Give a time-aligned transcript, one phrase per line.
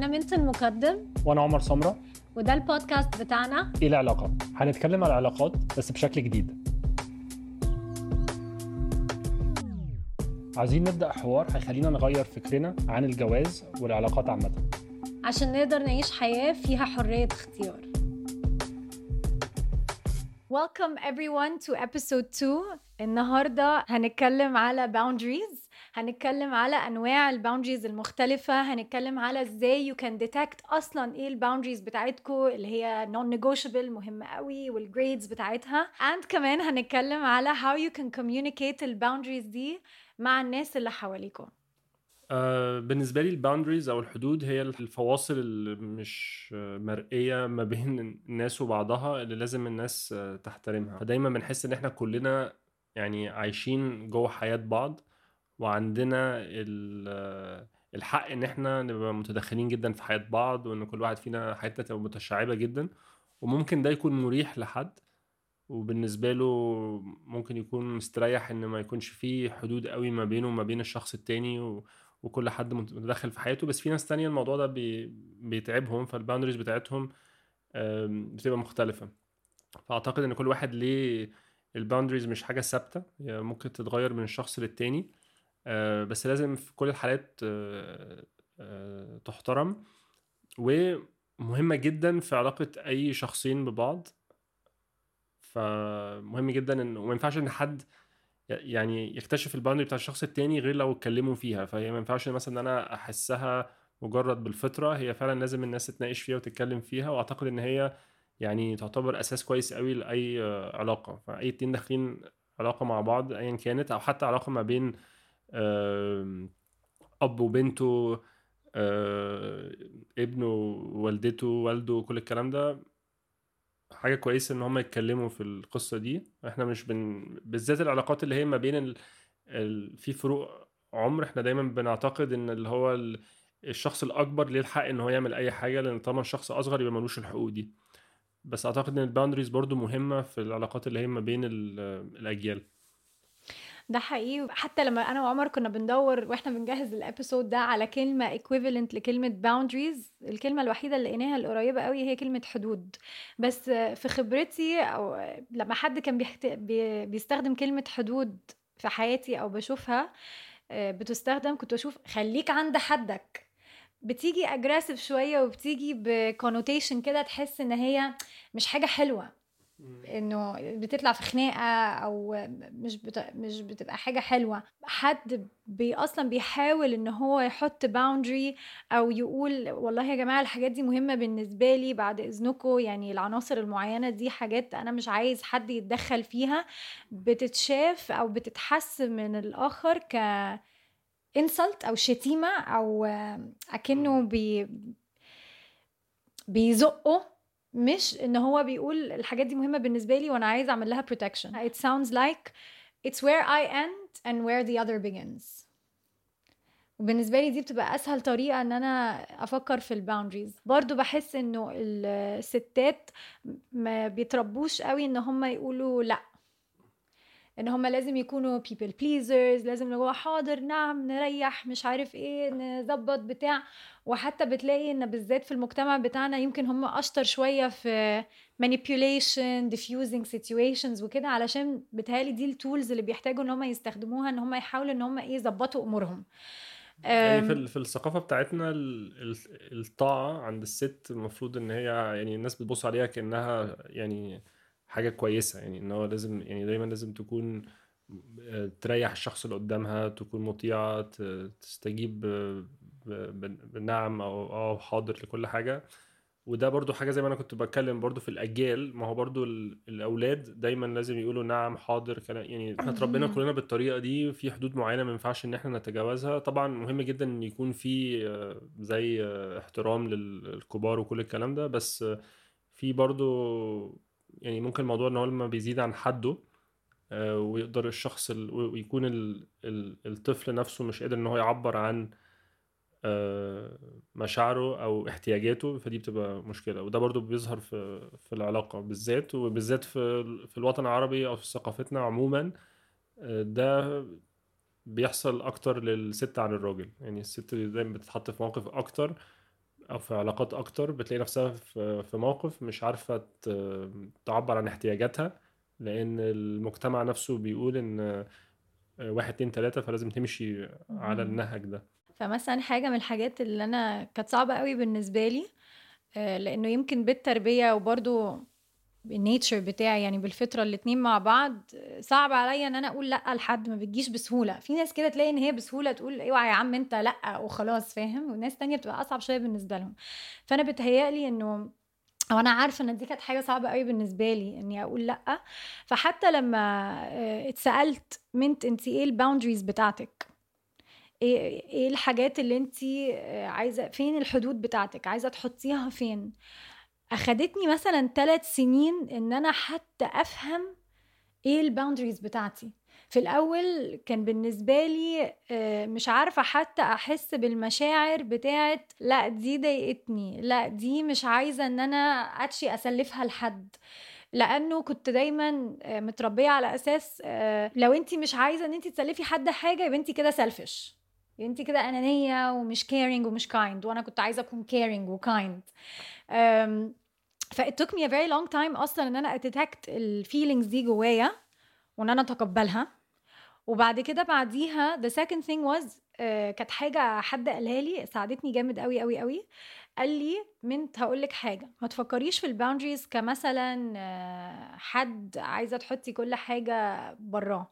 [0.00, 0.98] أنا منت المقدم.
[1.24, 1.98] وأنا عمر سمرة.
[2.36, 3.72] وده البودكاست بتاعنا.
[3.82, 6.68] إيه العلاقات هنتكلم على العلاقات بس بشكل جديد.
[10.56, 14.50] عايزين نبدأ حوار هيخلينا نغير فكرنا عن الجواز والعلاقات عامة.
[15.24, 17.80] عشان نقدر نعيش حياة فيها حرية اختيار.
[20.52, 22.62] Welcome everyone to episode 2
[23.00, 25.69] النهاردة هنتكلم على boundaries.
[25.94, 31.33] هنتكلم على أنواع ال boundaries المختلفة هنتكلم على إزاي you can detect أصلا إيه ال
[31.33, 35.90] boundaries بتاعتكم اللي هي non-negotiable مهمة قوي وال grades بتاعتها.
[35.98, 39.80] And كمان هنتكلم على how you can communicate ال boundaries دي
[40.18, 41.46] مع الناس اللي حواليكم
[42.32, 46.48] آه، بالنسبة لي ال boundaries أو الحدود هي الفواصل اللي مش
[46.78, 47.98] مرئية ما بين
[48.28, 50.14] الناس وبعضها اللي لازم الناس
[50.44, 50.98] تحترمها.
[50.98, 52.52] فدايما بنحس إن إحنا كلنا
[52.96, 55.00] يعني عايشين جوه حياة بعض.
[55.60, 61.54] وعندنا ال- الحق إن إحنا نبقى متدخلين جدا في حياة بعض وإن كل واحد فينا
[61.54, 62.88] حياتنا تبقى متشعبة جدا.
[63.40, 64.98] وممكن ده يكون مريح لحد
[65.68, 66.44] وبالنسبة له
[67.26, 71.60] ممكن يكون مستريح إن ما يكونش فيه حدود قوي ما بينه وما بين الشخص التاني
[71.60, 71.84] و...
[72.22, 73.66] وكل حد متدخل في حياته.
[73.66, 75.06] بس في ناس تانية الموضوع ده بي...
[75.40, 77.08] بيتعبهم فال boundaries بتاعتهم
[78.34, 79.08] بتبقى مختلفة.
[79.88, 81.30] فأعتقد إن كل واحد ليه
[81.76, 85.10] ال boundaries مش حاجة ثابتة هي ممكن تتغير من الشخص للتاني.
[85.66, 88.24] آه، بس لازم في كل الحالات آه،
[88.60, 89.84] آه، تحترم.
[90.58, 94.08] ومهمة جدا في علاقة أي شخصين ببعض.
[95.40, 97.82] فمهم جدا إن وما ينفعش إن حد
[98.48, 101.64] يعني يكتشف ال boundary بتاع الشخص التاني غير لو اتكلموا فيها.
[101.66, 103.70] فهي ما ينفعش مثلا إن أنا أحسها
[104.02, 104.96] مجرد بالفطرة.
[104.96, 107.10] هي فعلا لازم الناس تتناقش فيها وتتكلم فيها.
[107.10, 107.96] وأعتقد إن هي
[108.40, 110.42] يعني تعتبر أساس كويس قوي لأي
[110.74, 111.16] علاقة.
[111.26, 112.20] فأي اتنين داخلين
[112.60, 114.92] علاقة مع بعض ايا كانت أو حتى علاقة ما بين
[117.22, 118.20] أب وبنته
[118.74, 119.72] آه،
[120.18, 122.82] ابنه ووالدته والده كل الكلام ده.
[123.92, 126.24] حاجة كويسة إن هما يتكلموا في القصة دي.
[126.46, 127.24] إحنا مش بن...
[127.44, 128.96] بالذات العلاقات اللي هي ما بين ال...
[129.48, 129.96] ال...
[129.98, 131.24] في فروق عمر.
[131.24, 133.20] إحنا دايما بنعتقد إن اللي هو ال...
[133.64, 137.18] الشخص الأكبر ليه الحق إن هو يعمل أي حاجة لأن طالما الشخص أصغر يبقى ملوش
[137.18, 137.74] الحقوق دي.
[138.44, 141.80] بس أعتقد إن ال boundaries برضو مهمة في العلاقات اللي هي ما بين ال...
[142.16, 142.66] الأجيال.
[143.90, 144.46] ده حقيقي.
[144.50, 149.28] حتى لما أنا وعمر كنا بندور وإحنا بنجهز ال episode ده على كلمة equivalent لكلمة
[149.44, 152.96] boundaries الكلمة الوحيدة اللي لقيناها القريبة قوي هي كلمة حدود.
[153.38, 155.16] بس في خبرتي أو
[155.50, 156.46] لما حد كان بيحت...
[156.46, 157.06] بي...
[157.06, 158.38] بيستخدم كلمة حدود
[158.78, 160.12] في حياتي أو بشوفها
[160.70, 163.46] آه، بتستخدم كنت بشوف خليك عند حدك.
[164.02, 168.14] بتيجي aggressive شوية وبتيجي ب connotation كده تحس إن هي
[168.54, 169.39] مش حاجة حلوة.
[170.08, 172.36] إنه بتطلع في خناقة أو
[172.72, 173.26] مش بت...
[173.34, 174.62] مش بتبقى حاجة حلوة.
[174.82, 178.56] حد بي أصلا بيحاول إن هو يحط boundary
[178.92, 184.10] أو يقول والله يا جماعة الحاجات دي مهمة بالنسبة لي بعد إذنكم يعني العناصر المعينة
[184.10, 186.64] دي حاجات أنا مش عايز حد يتدخل فيها.
[187.10, 190.16] بتتشاف أو بتتحس من الآخر ك
[191.38, 193.04] insult أو شتيمة أو
[193.70, 194.66] أكنه بي
[196.48, 197.39] بيزقه
[197.74, 201.50] مش إن هو بيقول الحاجات دي مهمة بالنسبة لي وأنا عايز أعمل لها protection.
[201.54, 202.52] It sounds like
[203.08, 205.66] it's where I end and where the other begins.
[206.98, 211.70] وبالنسبة لي دي بتبقى أسهل طريقة إن أنا أفكر في ال boundaries برضو بحس إنه
[211.74, 213.10] الستات
[213.72, 216.20] ما بيتربوش قوي إن هم يقولوا لأ.
[217.58, 222.50] إن هم لازم يكونوا people pleasers لازم اللي هو حاضر نعم نريح مش عارف إيه
[222.50, 223.62] نظبط بتاع.
[224.10, 228.22] وحتى بتلاقي إن بالذات في المجتمع بتاعنا يمكن هم أشطر شوية في
[228.62, 234.54] manipulation diffusing situations وكده علشان بتهيألي دي التولز اللي بيحتاجوا إن هم يستخدموها إن هم
[234.54, 236.24] يحاولوا إن هم إيه يظبطوا أمورهم.
[237.04, 241.84] يعني في, في الثقافة بتاعتنا ال- ال- الطاعة عند الست المفروض إن هي
[242.16, 244.42] يعني الناس بتبص عليها كأنها يعني
[244.88, 247.62] حاجة كويسة يعني إن هو لازم يعني دايما لازم تكون
[248.40, 252.24] آه، تريح الشخص اللي قدامها تكون مطيعة ت- تستجيب
[253.06, 255.84] بنعم أو أو حاضر لكل حاجة.
[256.46, 258.96] وده برضو حاجة زي ما أنا كنت بتكلم برضو في الأجيال.
[258.96, 262.44] ما هو برضو ال- الأولاد دايما لازم يقولوا نعم حاضر كلام.
[262.44, 263.26] يعني إحنا اتربينا.
[263.34, 264.32] كلنا بالطريقة دي.
[264.32, 266.38] في حدود معينة ما ينفعش إن إحنا نتجاوزها.
[266.38, 271.66] طبعا مهم جدا إن يكون في آه، زي آه، احترام للكبار وكل الكلام ده.
[271.66, 272.04] بس
[272.74, 274.00] في برضو
[274.42, 276.38] يعني ممكن الموضوع إن هو لما بيزيد عن حده
[277.12, 282.10] آه، ويقدر الشخص ال- ويكون ال- ال- الطفل نفسه مش قادر إن هو يعبر عن
[284.14, 286.82] مشاعره أو احتياجاته فدي بتبقى مشكلة.
[286.82, 292.00] وده برضو بيظهر في في العلاقة بالذات وبالذات في في الوطن العربي أو في ثقافتنا
[292.00, 292.52] عموما
[293.22, 294.04] آه، ده
[294.86, 296.90] بيحصل أكتر للست عن الراجل.
[297.00, 299.14] يعني الست دايما بتتحط في موقف أكتر
[299.90, 301.50] أو في علاقات أكتر بتلاقي نفسها
[302.02, 303.26] في موقف مش عارفة
[304.26, 305.40] تعبر عن احتياجاتها
[305.80, 308.26] لأن المجتمع نفسه بيقول إن آه،
[309.00, 311.22] واحد اتنين تلاتة فلازم تمشي على.
[311.22, 311.99] النهج ده.
[312.20, 315.46] فمثلا حاجة من الحاجات اللي أنا كانت صعبة قوي بالنسبة لي
[316.16, 318.38] آه، لأنه يمكن بالتربية وبرضو
[319.04, 321.56] بالنيتشر بتاعي يعني بالفطرة الاتنين مع بعض
[322.00, 324.58] صعب عليا إن أنا أقول لأ لحد ما بتجيش بسهولة.
[324.58, 328.32] في ناس كده تلاقي إن هي بسهولة تقول أوعى يا عم أنت لأ وخلاص فاهم؟
[328.32, 329.94] وناس تانية بتبقى أصعب شوية بالنسبة لهم.
[330.46, 331.70] فأنا بتهيألي إنه
[332.32, 335.40] أو أنا عارفة إن دي كانت حاجة صعبة قوي بالنسبة لي إني أقول لأ.
[335.86, 336.58] فحتى لما
[337.08, 340.29] آه، اتسألت منت أنت إيه ال boundaries بتاعتك؟
[341.22, 342.76] إيه إيه الحاجات اللي انت
[343.50, 346.32] عايزة فين الحدود بتاعتك؟ عايزة تحطيها فين؟
[347.12, 350.76] أخدتني مثلا ثلاث سنين إن أنا حتى أفهم
[351.46, 352.70] إيه ال boundaries بتاعتي.
[353.10, 360.40] في الأول كان بالنسبة لي آه، مش عارفة حتى أحس بالمشاعر بتاعت لا دي ضايقتني
[360.40, 361.96] لا دي مش عايزة إن أنا
[362.44, 363.76] أتشي أسلفها لحد.
[364.32, 369.24] لأنه كنت دايما آه، متربية على أساس آه، لو انت مش عايزة إن انت تسلفي
[369.24, 370.99] حد حاجة يبقى انت كده selfish
[371.40, 375.60] انت كده أنانية ومش caring ومش kind وأنا كنت عايزة أكون caring و kind
[377.54, 381.32] took me a very long time أصلا إن أنا أ detect ال feelings دي جوايا
[381.96, 382.88] وإن أنا أتقبلها.
[383.66, 385.84] وبعد كده بعديها the second thing was
[386.20, 389.46] آه، كانت حاجة حد قالها لي ساعدتني جامد قوي قوي قوي
[389.98, 391.68] قال لي منت هقول لك حاجة.
[391.82, 397.70] ما تفكريش في ال boundaries كمثلا آه، حد عايزة تحطي كل حاجة براه.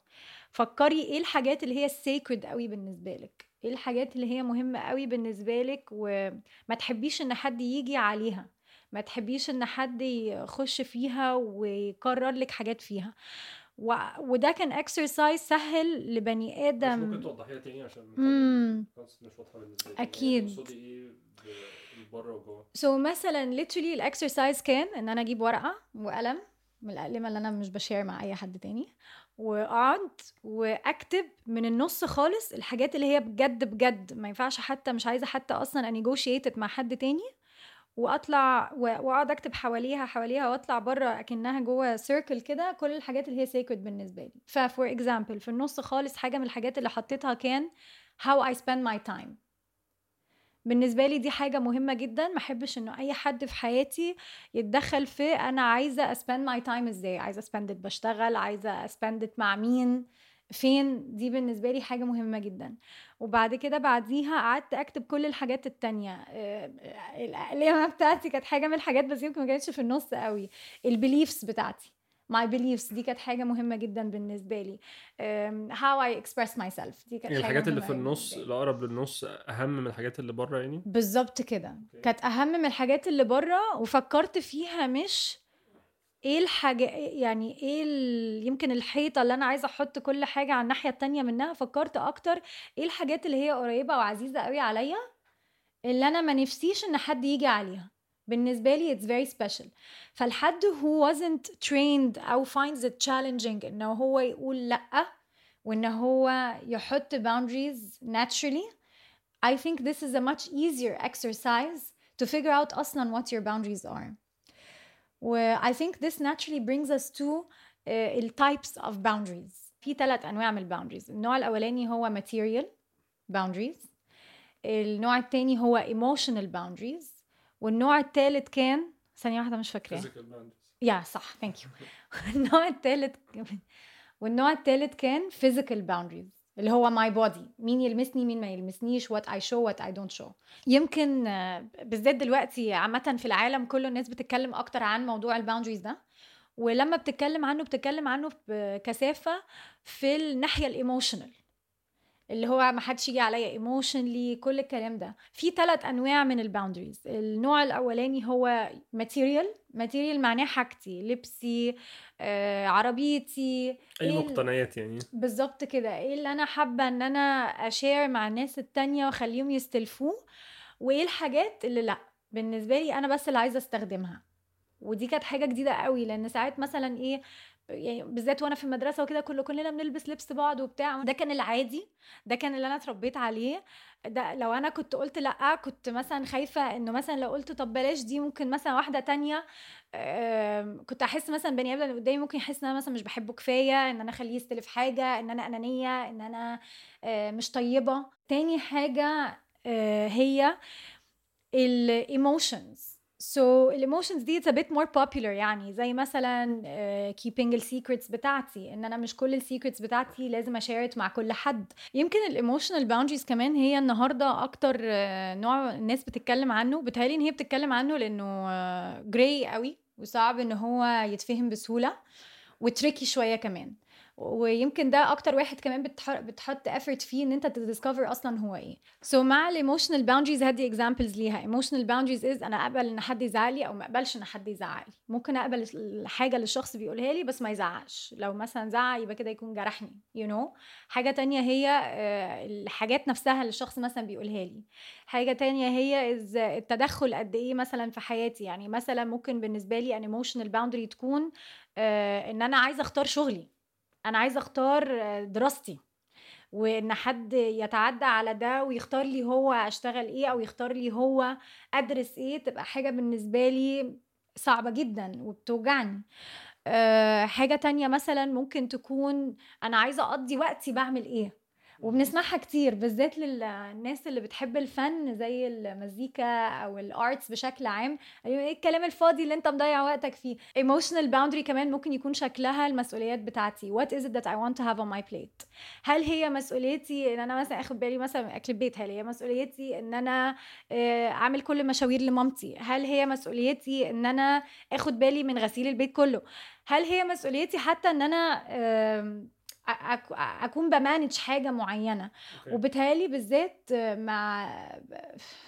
[0.52, 3.47] فكري إيه الحاجات اللي هي sacred قوي بالنسبة لك.
[3.64, 8.48] إيه الحاجات اللي هي مهمة قوي بالنسبة لك وما تحبيش إن حد يجي عليها؟
[8.92, 13.14] ما تحبيش إن حد يخش فيها ويقرر لك حاجات فيها؟
[13.78, 13.94] و...
[14.18, 18.84] وده كان exercise سهل لبني مش آدم ممكن توضحيها تاني عشان امم
[19.22, 20.02] مش واضحة بالنسبة لي.
[20.02, 20.46] أكيد.
[20.46, 21.10] تقصدي إيه
[22.12, 22.66] بره وجوه.
[22.74, 26.38] so مثلا literally ال exercise كان إن أنا أجيب ورقة وقلم
[26.82, 28.96] من الاقلمه اللي أنا مش ب share مع أي حد تاني.
[29.38, 30.10] وأقعد
[30.44, 34.12] وأكتب من النص خالص الحاجات اللي هي بجد بجد.
[34.12, 37.38] ما ينفعش حتى مش عايزة حتى أصلا أ negotiate مع حد تاني.
[37.96, 43.46] وأطلع وأقعد أكتب حواليها حواليها وأطلع بره أكنها جوه circle كده كل الحاجات اللي هي
[43.46, 44.32] secret بالنسبة لي.
[44.46, 47.70] ف for example في النص خالص حاجة من الحاجات اللي حطيتها كان
[48.22, 49.47] how I spend my time.
[50.64, 54.16] بالنسبة لي دي حاجة مهمة جدا ما أحبش إنه أي حد في حياتي
[54.54, 58.92] يتدخل في أنا عايزة أ spend my time إزاي؟ عايزة أ spend بشتغل؟ عايزة أ
[58.92, 60.06] spend مع مين؟
[60.52, 62.76] فين؟ دي بالنسبة لي حاجة مهمة جدا.
[63.20, 66.14] وبعد كده بعديها قعدت أكتب كل الحاجات التانية.
[66.28, 66.66] آه،
[67.16, 70.50] الاقلمه بتاعتي كانت حاجة من الحاجات بس يمكن ما كانتش في النص قوي.
[70.84, 71.92] ال beliefs بتاعتي.
[72.32, 74.78] My beliefs دي كانت حاجة مهمة جدا بالنسبة لي.
[75.74, 78.34] how I express myself دي كانت يعني الحاجات اللي في النص.
[78.36, 81.68] الأقرب للنص أهم من الحاجات اللي بره يعني؟ بالظبط كده.
[81.68, 82.00] أوكي.
[82.02, 85.38] كانت أهم من الحاجات اللي بره وفكرت فيها مش
[86.24, 88.46] إيه الحاجة يعني إيه ال...
[88.46, 91.52] يمكن الحيطة اللي أنا عايزة أحط كل حاجة على الناحية التانية منها.
[91.52, 92.40] فكرت أكتر
[92.78, 94.96] إيه الحاجات اللي هي قريبة وعزيزة قوي عليا
[95.84, 97.90] اللي أنا ما نفسيش إن حد يجي عليها.
[98.28, 99.66] بالنسبة لي it's very special
[100.14, 105.06] فالحد who wasn't trained أو finds it challenging انه هو يقول لا
[105.64, 108.78] وان هو يحط boundaries naturally
[109.42, 113.84] I think this is a much easier exercise to figure out أصلا what your boundaries
[113.84, 114.14] are
[115.20, 117.46] و I think this naturally brings us to
[117.86, 122.64] uh, types of boundaries في ثلاث انواع من الباوندريز النوع الاولاني هو material
[123.32, 123.88] boundaries
[124.64, 127.17] النوع الثاني هو emotional boundaries
[127.60, 130.06] والنوع الثالث كان ثانية واحدة مش boundaries.
[130.82, 131.36] yeah صح.
[131.40, 131.70] thank you
[132.36, 133.16] النوع الثالث
[134.20, 137.40] والنوع الثالث كان physical boundaries اللي هو my body.
[137.58, 140.30] مين يلمسني مين ما يلمسنيش what I show what I don't show.
[140.66, 141.24] يمكن
[141.82, 146.02] بالذات دلوقتي عامة في العالم كله الناس بتتكلم أكتر عن موضوع ال boundaries ده.
[146.56, 149.42] ولما بتتكلم عنه بتتكلم عنه بكثافة
[149.82, 151.32] في الناحية ال emotional
[152.30, 155.16] اللي هو ما حدش يجي عليا emotionally كل الكلام ده.
[155.32, 161.74] في ثلاث أنواع من ال boundaries النوع الأولاني هو material material معناه حاجتي لبسي
[162.20, 164.98] آه، عربيتي أي إيه ال- مقتنيات يعني.
[165.12, 165.98] بالظبط كده.
[165.98, 167.20] إيه اللي أنا حابة إن أنا
[167.68, 170.24] اشير مع الناس التانية وأخليهم يستلفوه
[170.80, 171.98] وإيه الحاجات اللي لأ.
[172.32, 174.22] بالنسبة لي أنا بس اللي عايزة أستخدمها.
[174.80, 177.22] ودي كانت حاجة جديدة قوي لأن ساعات مثلا إيه
[177.68, 181.02] يعني بالذات وأنا في المدرسة وكده كل كلنا بنلبس لبس بعض وبتاع.
[181.02, 181.88] ده كان العادي
[182.26, 183.64] ده كان اللي أنا اتربيت عليه.
[184.06, 188.02] ده لو أنا كنت قلت لأ كنت مثلا خايفة إنه مثلا لو قلت طب بلاش
[188.02, 189.46] دي ممكن مثلا واحدة تانية
[189.94, 193.32] آم، كنت أحس مثلا بني آدم اللي قدامي ممكن يحس إن أنا مثلا مش بحبه
[193.32, 196.60] كفاية إن أنا أخليه يستلف حاجة إن أنا أنانية إن أنا
[197.04, 198.06] آه، مش طيبة.
[198.28, 200.56] تاني حاجة آه، هي
[201.54, 207.54] ال emotions So ال emotions دي a bit more popular يعني زي مثلا uh, keeping
[207.54, 211.72] ال secrets بتاعتي إن أنا مش كل ال secrets بتاعتي لازم اشارك مع كل حد.
[211.94, 214.82] يمكن ال emotional boundaries كمان هي النهارده أكتر uh,
[215.36, 216.82] نوع الناس بتتكلم عنه.
[216.82, 221.96] بتهيألي إن هي بتتكلم عنه لأنه grey uh, قوي وصعب إن هو يتفهم بسهولة
[222.60, 223.72] و tricky شوية كمان.
[224.20, 228.76] ويمكن ده أكتر واحد كمان بتحط effort فيه إن أنت ت discover أصلا هو إيه.
[229.02, 231.38] so مع ال emotional boundaries هدي examples ليها.
[231.40, 234.77] emotional boundaries is أنا أقبل إن حد يزعق لي أو ما أقبلش إن حد يزعق
[234.77, 239.14] لي ممكن أقبل الحاجة اللي الشخص بيقولها لي بس ما يزعقش لو مثلا زعق يبقى
[239.14, 240.58] كده يكون جرحني you know.
[240.88, 241.68] حاجة تانية هي
[242.46, 244.62] الحاجات نفسها اللي الشخص مثلا بيقولها لي.
[245.06, 248.44] حاجة تانية هي is التدخل قد إيه مثلا في حياتي.
[248.44, 251.30] يعني مثلا ممكن بالنسبة لي ان emotional boundary تكون
[251.78, 253.57] إن أنا عايزة أختار شغلي.
[254.06, 254.84] أنا عايزة أختار
[255.24, 255.80] دراستي
[256.52, 261.36] وإن حد يتعدى على ده ويختار لي هو أشتغل إيه أو يختار لي هو
[261.74, 263.98] أدرس إيه تبقى حاجة بالنسبة لي
[264.36, 266.02] صعبة جدا وبتوجعني.
[266.66, 271.37] أه حاجة تانية مثلا ممكن تكون أنا عايزة أقضي وقتي بعمل إيه؟
[271.80, 277.98] وبنسمعها كتير بالذات للناس اللي بتحب الفن زي المزيكا أو الارتس بشكل عام.
[278.26, 283.18] إيه الكلام الفاضي اللي أنت مضيع وقتك فيه؟ emotional boundary كمان ممكن يكون شكلها المسؤوليات
[283.18, 283.72] بتاعتي.
[283.72, 285.46] Is it that I want to have on my plate
[285.84, 289.78] هل هي مسؤوليتي إن أنا مثلا آخد بالي مثلا من أكل البيت؟ هل هي مسؤوليتي
[289.78, 290.36] إن أنا
[291.12, 294.42] أعمل كل مشاوير لمامتي؟ هل هي مسؤوليتي إن أنا
[294.72, 296.22] آخد بالي من غسيل البيت كله؟
[296.66, 298.42] هل هي مسؤوليتي حتى إن أنا
[300.42, 302.10] أكون ب manage حاجة معينة.
[302.52, 304.48] وبالتالي بالذات مع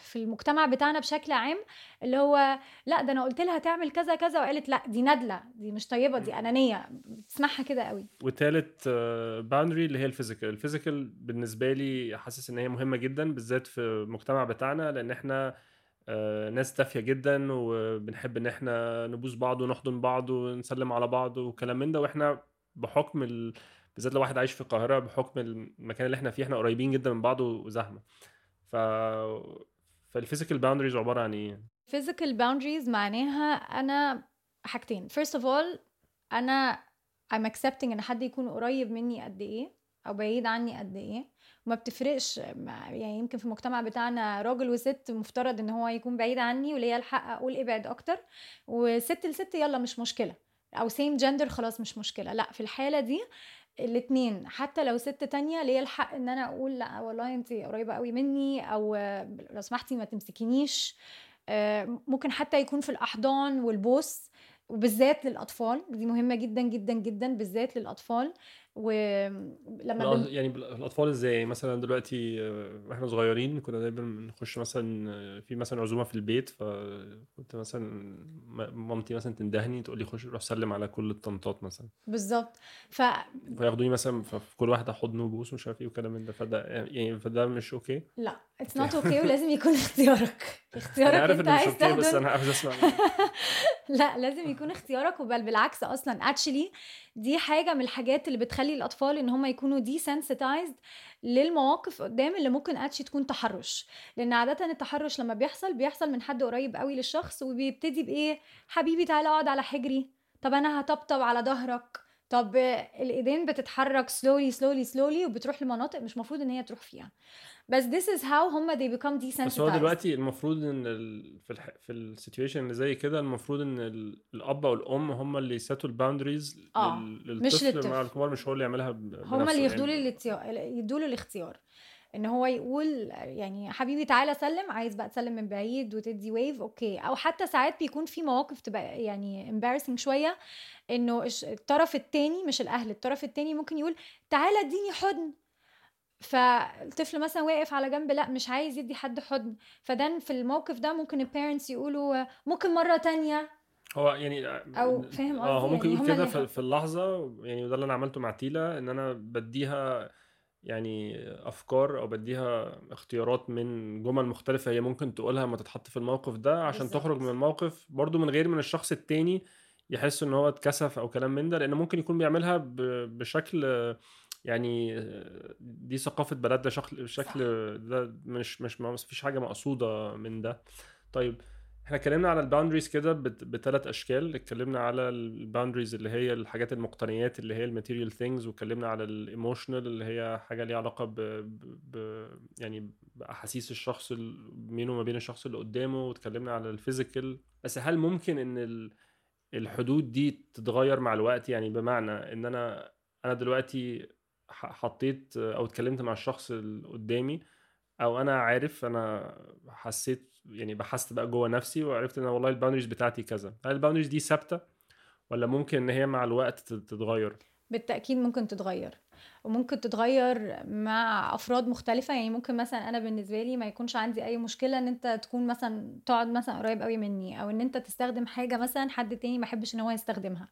[0.03, 1.59] في المجتمع بتاعنا بشكل عام
[2.03, 5.73] اللي هو لأ ده أنا قلت لها تعمل كذا كذا وقالت لأ دي ندلة دي
[5.73, 6.89] مش طيبة دي أنانية.
[6.91, 8.07] بتسمعها كده قوي.
[8.23, 8.89] وتالت
[9.45, 13.67] boundary اللي هي ال physical ال physical بالنسبة لي حاسس إن هي مهمة جدا بالذات
[13.67, 15.55] في المجتمع بتاعنا لأن إحنا
[16.53, 21.93] ناس دافية جدا وبنحب إن إحنا نبوس بعض ونحضن بعض ونسلم على بعض وكلام من
[21.93, 22.01] ده.
[22.01, 22.41] وإحنا
[22.77, 23.53] بحكم ال...
[24.01, 27.23] بالذات لو واحد عايش في القاهرة بحكم المكان اللي إحنا فيه إحنا قريبين جدا من
[27.23, 28.01] بعض وزحمة.
[28.73, 28.77] ف
[30.11, 34.29] فال physical boundaries عبارة عن إيه؟ Physical boundaries معناها أنا
[34.65, 35.09] حاجتين.
[35.09, 35.79] First of all
[36.33, 36.85] أنا
[37.35, 39.75] I'm accepting إن حد يكون قريب مني قد إيه
[40.07, 41.31] أو بعيد عني قد إيه.
[41.67, 42.39] وما بتفرقش.
[42.39, 47.29] يعني يمكن في المجتمع بتاعنا راجل وست مفترض إن هو يكون بعيد عني وليا الحق
[47.31, 48.19] أقول ابعد أكتر.
[48.67, 50.35] وست لست يلا مش مشكلة.
[50.75, 52.33] أو same gender خلاص مش مشكلة.
[52.33, 53.21] لأ في الحالة دي
[53.81, 58.13] الاثنين حتى لو ست تانية ليا الحق إن أنا أقول لأ والله أنت قريبة قوي
[58.13, 58.97] مني أو
[59.51, 60.97] لو سمحتي ما تمسكينيش.
[62.07, 64.31] ممكن حتى يكون في الأحضان والبوس
[64.69, 65.83] وبالذات للأطفال.
[65.91, 68.35] دي مهمة جدا جدا جدا بالذات للأطفال.
[68.81, 70.25] ولما بن...
[70.29, 72.41] يعني الأطفال إزاي؟ مثلا دلوقتي
[72.87, 78.17] وإحنا صغيرين كنا دايما بنخش مثلا في مثلا عزومة في البيت فكنت مثلا
[78.73, 81.89] مامتي مثلا تندهني تقول لي خش روح سلم على كل الطنطات مثلا.
[82.07, 82.57] بالظبط.
[82.89, 83.03] ف
[83.59, 86.33] فياخدوني مثلا في كل واحدة حضن وبوس ومش عارف إيه وكلام من ده.
[86.33, 89.21] فده يعني فده مش okay؟ لا it's not okay.
[89.21, 90.61] ولازم يكون اختيارك.
[90.75, 91.49] اختيارك أنا عارف أنت
[91.83, 92.73] عايز بس أنا عاوز أسمع.
[93.89, 96.71] لا لازم يكون اختيارك وبل بالعكس أصلا actually
[97.17, 100.75] دي حاجة من الحاجات اللي بتخلي الأطفال إن هم يكونوا desensitized
[101.23, 103.87] للمواقف قدام اللي ممكن اتشي تكون تحرش.
[104.17, 109.29] لأن عادة التحرش لما بيحصل بيحصل من حد قريب قوي للشخص وبيبتدي بإيه؟ حبيبي تعالى
[109.29, 110.11] اقعد على حجري.
[110.43, 112.10] طب أنا هطبطب على ظهرك.
[112.31, 112.57] طب
[113.01, 117.13] الإيدين بتتحرك slowly slowly slowly وبتروح لمناطق مش مفروض إن هي تروح فيها
[117.69, 121.39] بس this is how هم they become desensitized بس هو دلوقتي المفروض إن ال...
[121.45, 121.69] في الح...
[121.83, 124.23] في ال situation اللي زي كده المفروض إن ال...
[124.35, 127.43] الأب أو الأم هم اللي ي set وا ال boundaries آه، لل...
[127.43, 127.91] مش للطفل للطفل.
[127.91, 128.91] مع الكبار مش هو اللي يعملها.
[128.91, 129.77] هم اللي يعني.
[129.77, 131.57] له الاختيار يدوا له الاختيار
[132.15, 136.99] إن هو يقول يعني حبيبي تعالى سلم عايز بقى تسلم من بعيد وتدي wave okay.
[136.99, 140.37] أو حتى ساعات بيكون في مواقف تبقى يعني embarrassing شوية
[140.91, 143.97] إنه الطرف التاني مش الأهل الطرف التاني ممكن يقول
[144.31, 145.33] تعالى اديني حضن.
[146.21, 149.55] فالطفل مثلا واقف على جنب لأ مش عايز يدي حد حضن.
[149.83, 153.51] فده في الموقف ده ممكن البيرنتس يقولوا ممكن مرة تانية.
[153.97, 157.35] هو يعني أو فاهم آه هو قصدي؟ ممكن يعني يقول هما كده في, في اللحظة
[157.45, 160.11] يعني وده اللي أنا عملته مع تيلا إن أنا بديها
[160.65, 161.17] يعني
[161.49, 166.65] أفكار أو بديها اختيارات من جمل مختلفة هي ممكن تقولها لما تتحط في الموقف ده
[166.65, 167.03] عشان بالظبط.
[167.03, 169.45] تخرج من الموقف برضو من غير من الشخص التاني
[169.91, 172.57] يحس إن هو اتكسف أو كلام من ده لأن ممكن يكون بيعملها
[173.07, 173.65] بشكل
[174.45, 175.01] يعني
[175.61, 177.39] دي ثقافة بلد ده شكل شكل
[177.79, 180.63] ده مش مش ما فيش حاجة مقصودة من ده
[181.13, 181.41] طيب
[181.87, 184.35] إحنا اتكلمنا على ال boundaries كده بثلاث أشكال.
[184.35, 189.05] اتكلمنا على ال boundaries اللي هي الحاجات المقتنيات اللي هي ال material things واتكلمنا على
[189.05, 191.15] ال emotional اللي هي حاجة ليها علاقة ب,
[191.93, 192.27] ب...
[192.59, 194.13] يعني بأحاسيس الشخص
[194.53, 196.09] بينه وما بين الشخص اللي قدامه.
[196.09, 198.91] واتكلمنا على ال physical بس هل ممكن إن
[199.55, 202.93] الحدود دي تتغير مع الوقت؟ يعني بمعنى إن أنا
[203.25, 204.09] أنا دلوقتي
[204.49, 207.41] حطيت أو اتكلمت مع الشخص اللي قدامي
[208.01, 209.35] أو أنا عارف أنا
[209.69, 213.55] حسيت يعني بحثت بقى جوه نفسي وعرفت إن والله ال boundaries بتاعتي كذا.
[213.65, 214.61] هل ال boundaries دي ثابتة
[215.31, 217.37] ولا ممكن إن هي مع الوقت تتغير؟
[217.71, 218.99] بالتأكيد ممكن تتغير
[219.45, 222.15] وممكن تتغير مع أفراد مختلفة.
[222.15, 225.99] يعني ممكن مثلا أنا بالنسبة لي ما يكونش عندي أي مشكلة إن أنت تكون مثلا
[226.07, 229.75] تقعد مثلا قريب قوي مني أو إن أنت تستخدم حاجة مثلا حد تاني ما يحبش
[229.75, 230.49] إن هو يستخدمها.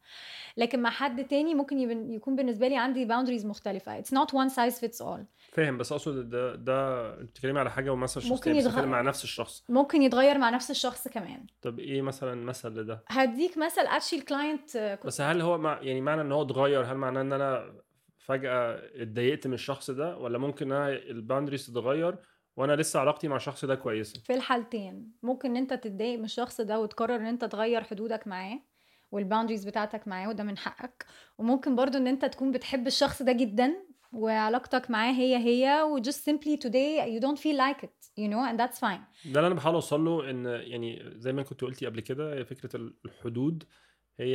[0.57, 1.79] لكن مع حد تاني ممكن
[2.13, 4.01] يكون بالنسبة لي عندي boundaries مختلفة.
[4.01, 5.19] It's not one size fits all.
[5.51, 9.63] فاهم بس أقصد ده ده بتتكلمي على حاجة ومثلا شخص ممكن يتغير مع نفس الشخص.
[9.69, 11.45] ممكن يتغير مع نفس الشخص كمان.
[11.61, 16.01] طب إيه مثلا مثل لده؟ هديك مثل اتشي ال client بس هل هو مع يعني
[16.01, 17.73] معنى إن هو اتغير هل معناه إن أنا
[18.17, 22.15] فجأة اتضايقت من الشخص ده ولا ممكن أنا ال boundaries تتغير
[22.57, 25.11] وأنا لسه علاقتي مع الشخص ده كويسة؟ في الحالتين.
[25.23, 28.59] ممكن إن أنت تتضايق من الشخص ده وتقرر إن أنت تغير حدودك معاه
[29.11, 31.05] والباوندريز بتاعتك معاه وده من حقك.
[31.37, 33.73] وممكن برضو إن أنت تكون بتحب الشخص ده جدا
[34.11, 38.43] وعلاقتك معاه هي هي و just simply today you don't feel like it you know
[38.51, 39.01] and that's fine.
[39.25, 42.45] ده اللي أنا بحاول أوصل له إن يعني زي ما كنت قلتي قبل كده هي
[42.45, 43.63] فكرة الحدود
[44.19, 44.33] هي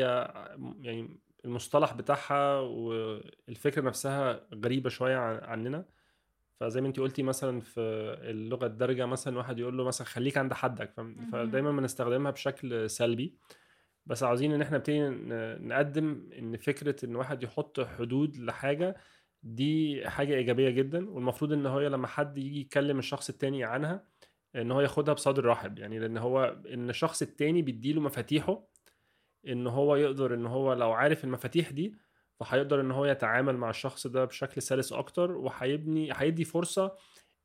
[0.81, 5.85] يعني المصطلح بتاعها والفكرة نفسها غريبة شوية عننا.
[6.61, 7.81] فزي ما أنت قلتي مثلا في
[8.23, 10.95] اللغة الدارجة مثلا واحد يقول له مثلا خليك عند حدك
[11.33, 13.38] فدايما بنستخدمها بشكل سلبي.
[14.07, 15.00] بس عاوزين إن إحنا نبتدي
[15.69, 18.97] نقدم إن فكرة إن واحد يحط حدود لحاجة
[19.45, 24.09] دي حاجة إيجابية جدا والمفروض إن هو لما حد يجي يكلم الشخص التاني عنها
[24.57, 28.69] إن هو ياخدها بصدر رحب يعني لأن هو إن الشخص التاني بيديله مفاتيحه
[29.49, 31.97] إن هو يقدر إن هو لو عارف المفاتيح دي
[32.41, 36.97] فهيقدر إن هو يتعامل مع الشخص ده بشكل سلس أكتر وهيبني هيدي فرصة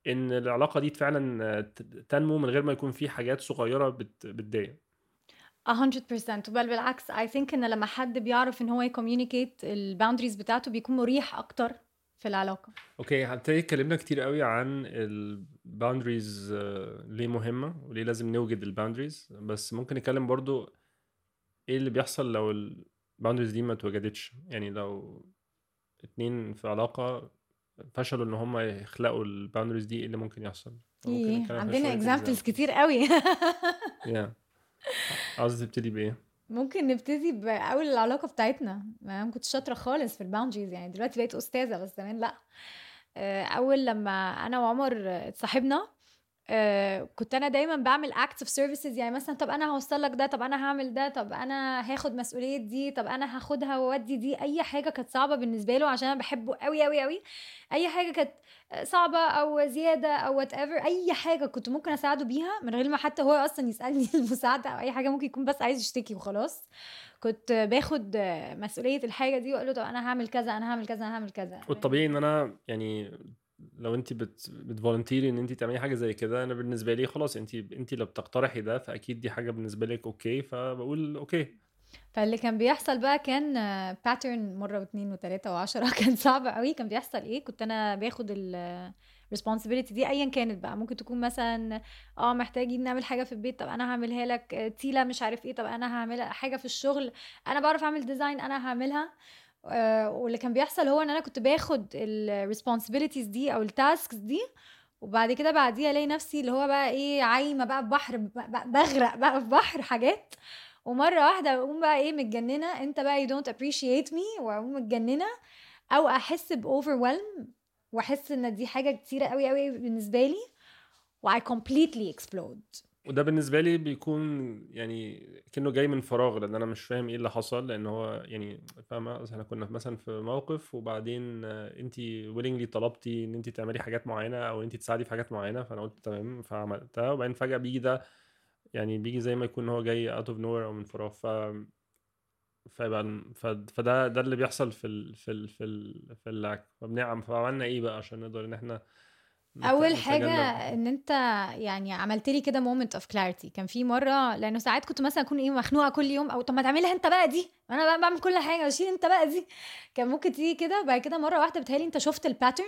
[0.07, 1.61] إن العلاقة دي فعلا
[2.09, 3.89] تنمو من غير ما يكون في حاجات صغيرة
[4.23, 4.77] بتضايق.
[5.69, 10.35] 100% بل بالعكس I think إن لما حد بيعرف إن هو ي communicate ال boundaries
[10.35, 11.73] بتاعته بيكون مريح أكتر.
[12.19, 12.73] في العلاقة.
[12.99, 16.53] okay هنبتدي اتكلمنا كتير قوي عن ال boundaries
[17.07, 20.73] ليه مهمة وليه لازم نوجد ال boundaries بس ممكن نتكلم برضو
[21.69, 25.21] إيه اللي بيحصل لو ال boundaries دي ما اتوجدتش؟ يعني لو
[26.03, 27.31] اتنين في علاقة
[27.93, 30.73] فشلوا إن هم يخلقوا ال boundaries دي إيه اللي ممكن يحصل؟
[31.07, 32.99] إيه عندنا examples كتير قوي.
[34.05, 34.33] يا
[35.37, 38.85] عاوز تبتدي بإيه؟ ممكن نبتدي بأول العلاقة بتاعتنا.
[39.01, 42.35] ما كنت شاطرة خالص في ال boundaries يعني دلوقتي بقيت أستاذة بس زمان لأ.
[43.57, 44.11] أول لما
[44.45, 45.87] أنا وعمر اتصاحبنا
[46.51, 50.25] آه، كنت أنا دايما بعمل acts of services يعني مثلا طب أنا هوصل لك ده
[50.25, 54.41] طب أنا هعمل ده طب أنا هاخد مسؤولية دي طب أنا هاخدها وأودي دي.
[54.41, 57.23] أي حاجة كانت صعبة بالنسبة له عشان أنا بحبه قوي قوي قوي
[57.73, 58.31] أي حاجة كانت
[58.83, 63.21] صعبة أو زيادة أو whatever أي حاجة كنت ممكن أساعده بيها من غير ما حتى
[63.21, 66.69] هو أصلا يسألني المساعدة أو أي حاجة ممكن يكون بس عايز يشتكي وخلاص.
[67.19, 68.17] كنت باخد
[68.57, 71.61] مسؤولية الحاجة دي وأقول له طب أنا هعمل كذا أنا هعمل كذا أنا هعمل كذا.
[71.69, 73.11] والطبيعي إن أنا يعني
[73.77, 77.07] لو انت بت بت volunteer ي ان انت تعملي حاجة زي كده أنا بالنسبة لي
[77.07, 81.55] خلاص انت انت لو بتقترحي ده فأكيد دي حاجة بالنسبة لك okay فبقول okay
[82.13, 83.53] فاللي كان بيحصل بقى كان
[84.05, 88.93] pattern مرة واثنين وثلاثه وعشرة كان صعب قوي كان بيحصل إيه؟ كنت أنا باخد ال
[89.35, 90.77] responsibility دي ايا كانت بقى.
[90.77, 91.81] ممكن تكون مثلا
[92.17, 95.65] آه محتاجين نعمل حاجة في البيت طب أنا هعملها لك تيلا مش عارف إيه طب
[95.65, 97.11] أنا هعملها حاجة في الشغل
[97.47, 99.13] أنا بعرف أعمل design أنا هعملها.
[99.63, 104.41] واللي كان بيحصل هو إن أنا كنت باخد ال responsibilities دي أو ال tasks دي
[105.01, 108.17] وبعد كده بعديها ألاقي نفسي اللي هو بقى إيه عايمة بقى في بحر
[108.65, 110.35] بغرق بقى في بحر حاجات.
[110.85, 115.25] ومرة واحدة أقوم بقى إيه متجننة أنت بقى you don't appreciate me وأقوم متجننة
[115.91, 117.47] أو أحس باوفرويلم
[117.91, 120.37] وأحس إن دي حاجة كتيرة قوي قوي بالنسبة لي
[121.23, 122.88] و I completely explode.
[123.07, 124.21] وده بالنسبة لي بيكون
[124.71, 125.19] يعني
[125.51, 129.23] كأنه جاي من فراغ لأن أنا مش فاهم إيه اللي حصل لأن هو يعني فاهمة؟
[129.25, 134.63] إحنا كنا مثلا في موقف وبعدين انت ويلنجلي طلبتي إن انت تعملي حاجات معينة أو
[134.63, 138.01] انت تساعدي في حاجات معينة فأنا قلت تمام فعملتها وبعدين فجأة بيجي ده
[138.73, 141.25] يعني بيجي زي ما يكون هو جاي out of nowhere أو من فراغ ف
[142.69, 143.23] فيبقى
[143.67, 147.65] فده ده اللي بيحصل في ال في ال في ال في ال lack فبنعم فعملنا
[147.65, 148.81] إيه بقى عشان نقدر إن إحنا
[149.63, 151.09] أول حاجة إن أنت
[151.57, 155.39] يعني عملت لي كده moment of clarity كان في مرة لأنه ساعات كنت مثلا أكون
[155.39, 157.51] إيه مخنوقة كل يوم أو طب ما تعملها أنت بقى دي.
[157.71, 159.47] أنا بقى بعمل كل حاجة شيل أنت بقى دي.
[159.95, 162.67] كان ممكن تيجي كده وبعد كده مرة واحدة بتهيألي أنت شفت ال pattern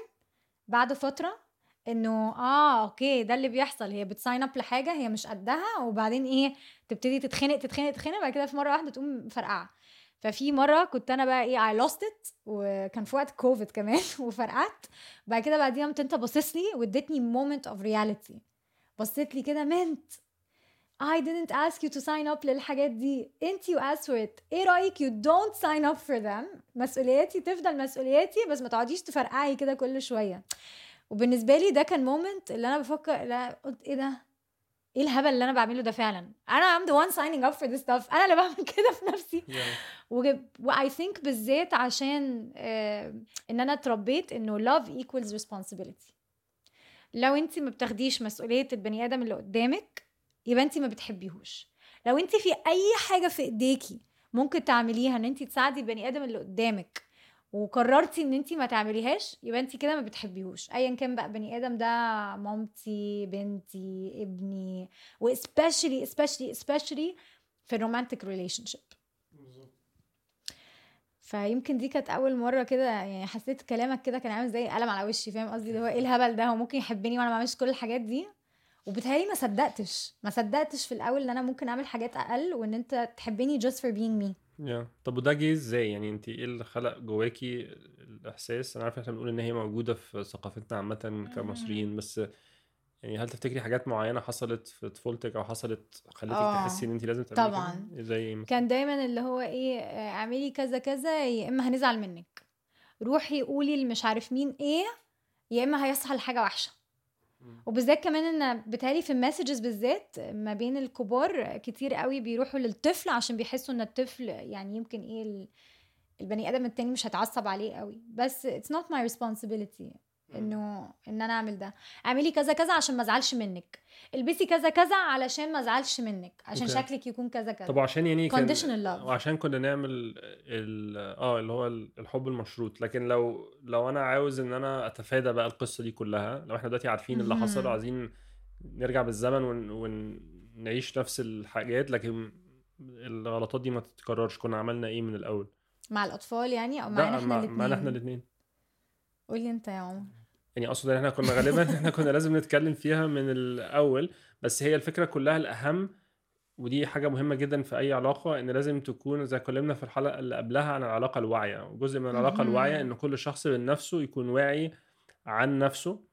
[0.67, 1.39] بعد فترة
[1.87, 3.91] إنه آه okay ده اللي بيحصل.
[3.91, 6.53] هي بت sign up لحاجة هي مش قدها وبعدين إيه
[6.89, 9.69] تبتدي تتخنق تتخنق تتخنق بعد كده في مرة واحدة تقوم فرقعة.
[10.21, 14.85] ففي مرة كنت أنا بقى إيه I lost it وكان في وقت كوفيد كمان وفرقعت.
[15.27, 18.39] بعد كده بعديها قمت أنت باصص لي واديتني moment of reality
[18.99, 20.11] بصيت لي كده منت
[21.03, 23.31] I didn't ask you to sign up للحاجات دي.
[23.43, 24.41] انت you asked for it.
[24.53, 29.55] إيه رأيك you don't sign up for them مسؤولياتي تفضل مسؤولياتي بس ما تقعديش تفرقعي
[29.55, 30.41] كده كل شوية.
[31.09, 34.13] وبالنسبة لي ده كان moment اللي أنا بفكر لا قلت إيه ده؟
[34.95, 37.81] إيه الهبل اللي أنا بعمله ده فعلا؟ أنا I'm the one signing up for this
[37.81, 38.13] stuff.
[38.13, 39.43] أنا اللي بعمل كده في نفسي.
[40.59, 43.13] و I think بالذات عشان آه
[43.49, 46.11] إن أنا اتربيت إنه love equals responsibility.
[47.13, 50.03] لو انت ما بتاخديش مسؤولية البني آدم اللي قدامك
[50.45, 51.71] يبقى انت ما بتحبيهوش.
[52.05, 54.01] لو انت في أي حاجة في ايديكي
[54.33, 57.01] ممكن تعمليها إن انت تساعدي البني آدم اللي قدامك
[57.53, 60.71] وقررتي إن انت ما تعمليهاش يبقى انت كده ما بتحبيهوش.
[60.71, 61.85] ايا كان بقى بني آدم ده
[62.35, 67.15] مامتي بنتي ابني و especially especially especially
[67.65, 68.81] في ال romantic relationship
[71.21, 75.09] فيمكن دي كانت أول مرة كده يعني حسيت كلامك كده كان عامل زي قلم على
[75.09, 77.69] وشي فاهم قصدي؟ اللي هو إيه الهبل ده؟ هو ممكن يحبني وأنا ما بعملش كل
[77.69, 78.27] الحاجات دي؟
[78.85, 83.09] وبتهيألي ما صدقتش ما صدقتش في الأول إن أنا ممكن أعمل حاجات أقل وإن أنت
[83.17, 84.33] تحبني just for being me.
[84.59, 87.61] يا طب وده جه إزاي؟ يعني أنت إيه اللي خلق جواكي
[87.99, 92.21] الإحساس؟ أنا عارف إحنا بنقول إن هي موجودة في ثقافتنا عامة كمصريين بس
[93.03, 97.05] يعني هل تفتكري حاجات معينة حصلت في طفولتك أو حصلت خلتك آه، تحسي إن أنت
[97.05, 97.87] لازم تعملي طبعاً.
[97.93, 102.41] زي مثلا؟ كان دايما اللي هو إيه آه، اعملي كذا كذا يا إما هنزعل منك.
[103.03, 104.85] روحي قولي اللي مش عارف مين إيه
[105.51, 106.71] يا إما هيحصل حاجة وحشة.
[107.65, 113.37] وبالذات كمان إن بتهيألي في المسجز بالذات ما بين الكبار كتير قوي بيروحوا للطفل عشان
[113.37, 115.47] بيحسوا إن الطفل يعني يمكن إيه ال-
[116.21, 118.01] البني آدم التاني مش هيتعصب عليه قوي.
[118.13, 119.95] بس it's not my responsibility.
[120.35, 121.73] إنه إن أنا أعمل ده.
[122.05, 123.79] اعملي كذا كذا عشان ما أزعلش منك.
[124.15, 126.41] البسي كذا كذا علشان ما أزعلش منك.
[126.45, 126.81] عشان أوكي.
[126.81, 127.67] شكلك يكون كذا كذا.
[127.67, 129.03] طب وعشان يعني كان Conditional love.
[129.05, 129.89] وعشان كنا نعمل
[130.47, 132.81] ال آه اللي هو الحب المشروط.
[132.81, 136.87] لكن لو لو أنا عاوز إن أنا أتفادى بقى القصة دي كلها لو إحنا دلوقتي
[136.87, 137.65] عارفين اللي حصل.
[137.65, 138.11] وعايزين
[138.75, 139.69] نرجع بالزمن ون...
[140.57, 142.31] ونعيش نفس الحاجات لكن
[142.79, 144.37] الغلطات دي ما تتكررش.
[144.37, 145.47] كنا عملنا إيه من الأول؟
[145.89, 148.21] مع الأطفال يعني؟ أو معانا إحنا الاثنين معانا إحنا الاثنين
[149.29, 150.03] قولي أنت يا عمر.
[150.55, 154.09] يعني أقصد إن إحنا كنا غالبا إحنا كنا لازم نتكلم فيها من الأول
[154.41, 155.89] بس هي الفكرة كلها الأهم
[156.57, 160.19] ودي حاجة مهمة جدا في أي علاقة إن لازم تكون زي ما اتكلمنا في الحلقة
[160.19, 162.41] اللي قبلها عن العلاقة الواعية وجزء من العلاقة.
[162.41, 164.71] الواعية إن كل شخص من نفسه يكون واعي
[165.25, 166.03] عن نفسه.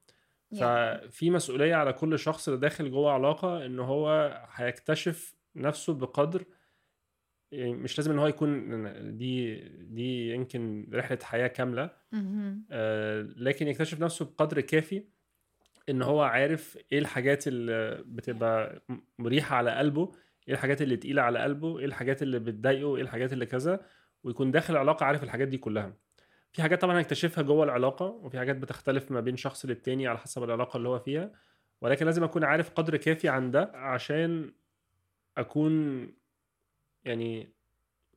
[0.59, 6.43] ففي مسؤولية على كل شخص اللي داخل جوه علاقة إن هو هيكتشف نفسه بقدر
[7.51, 11.89] يعني مش لازم إن هو يكون دي دي يمكن رحلة حياة كاملة.
[12.71, 15.03] آه، لكن يكتشف نفسه بقدر كافي
[15.89, 18.81] إن هو عارف إيه الحاجات اللي بتبقى
[19.19, 20.11] مريحة على قلبه
[20.47, 23.79] إيه الحاجات اللي تقيلة على قلبه إيه الحاجات اللي بتضايقه إيه الحاجات اللي كذا
[24.23, 25.93] ويكون داخل العلاقه عارف الحاجات دي كلها.
[26.51, 30.43] في حاجات طبعا هيكتشفها جوه العلاقة وفي حاجات بتختلف ما بين شخص للتاني على حسب
[30.43, 31.31] العلاقة اللي هو فيها.
[31.81, 34.51] ولكن لازم أكون عارف قدر كافي عن ده عشان
[35.37, 36.05] أكون
[37.05, 37.53] يعني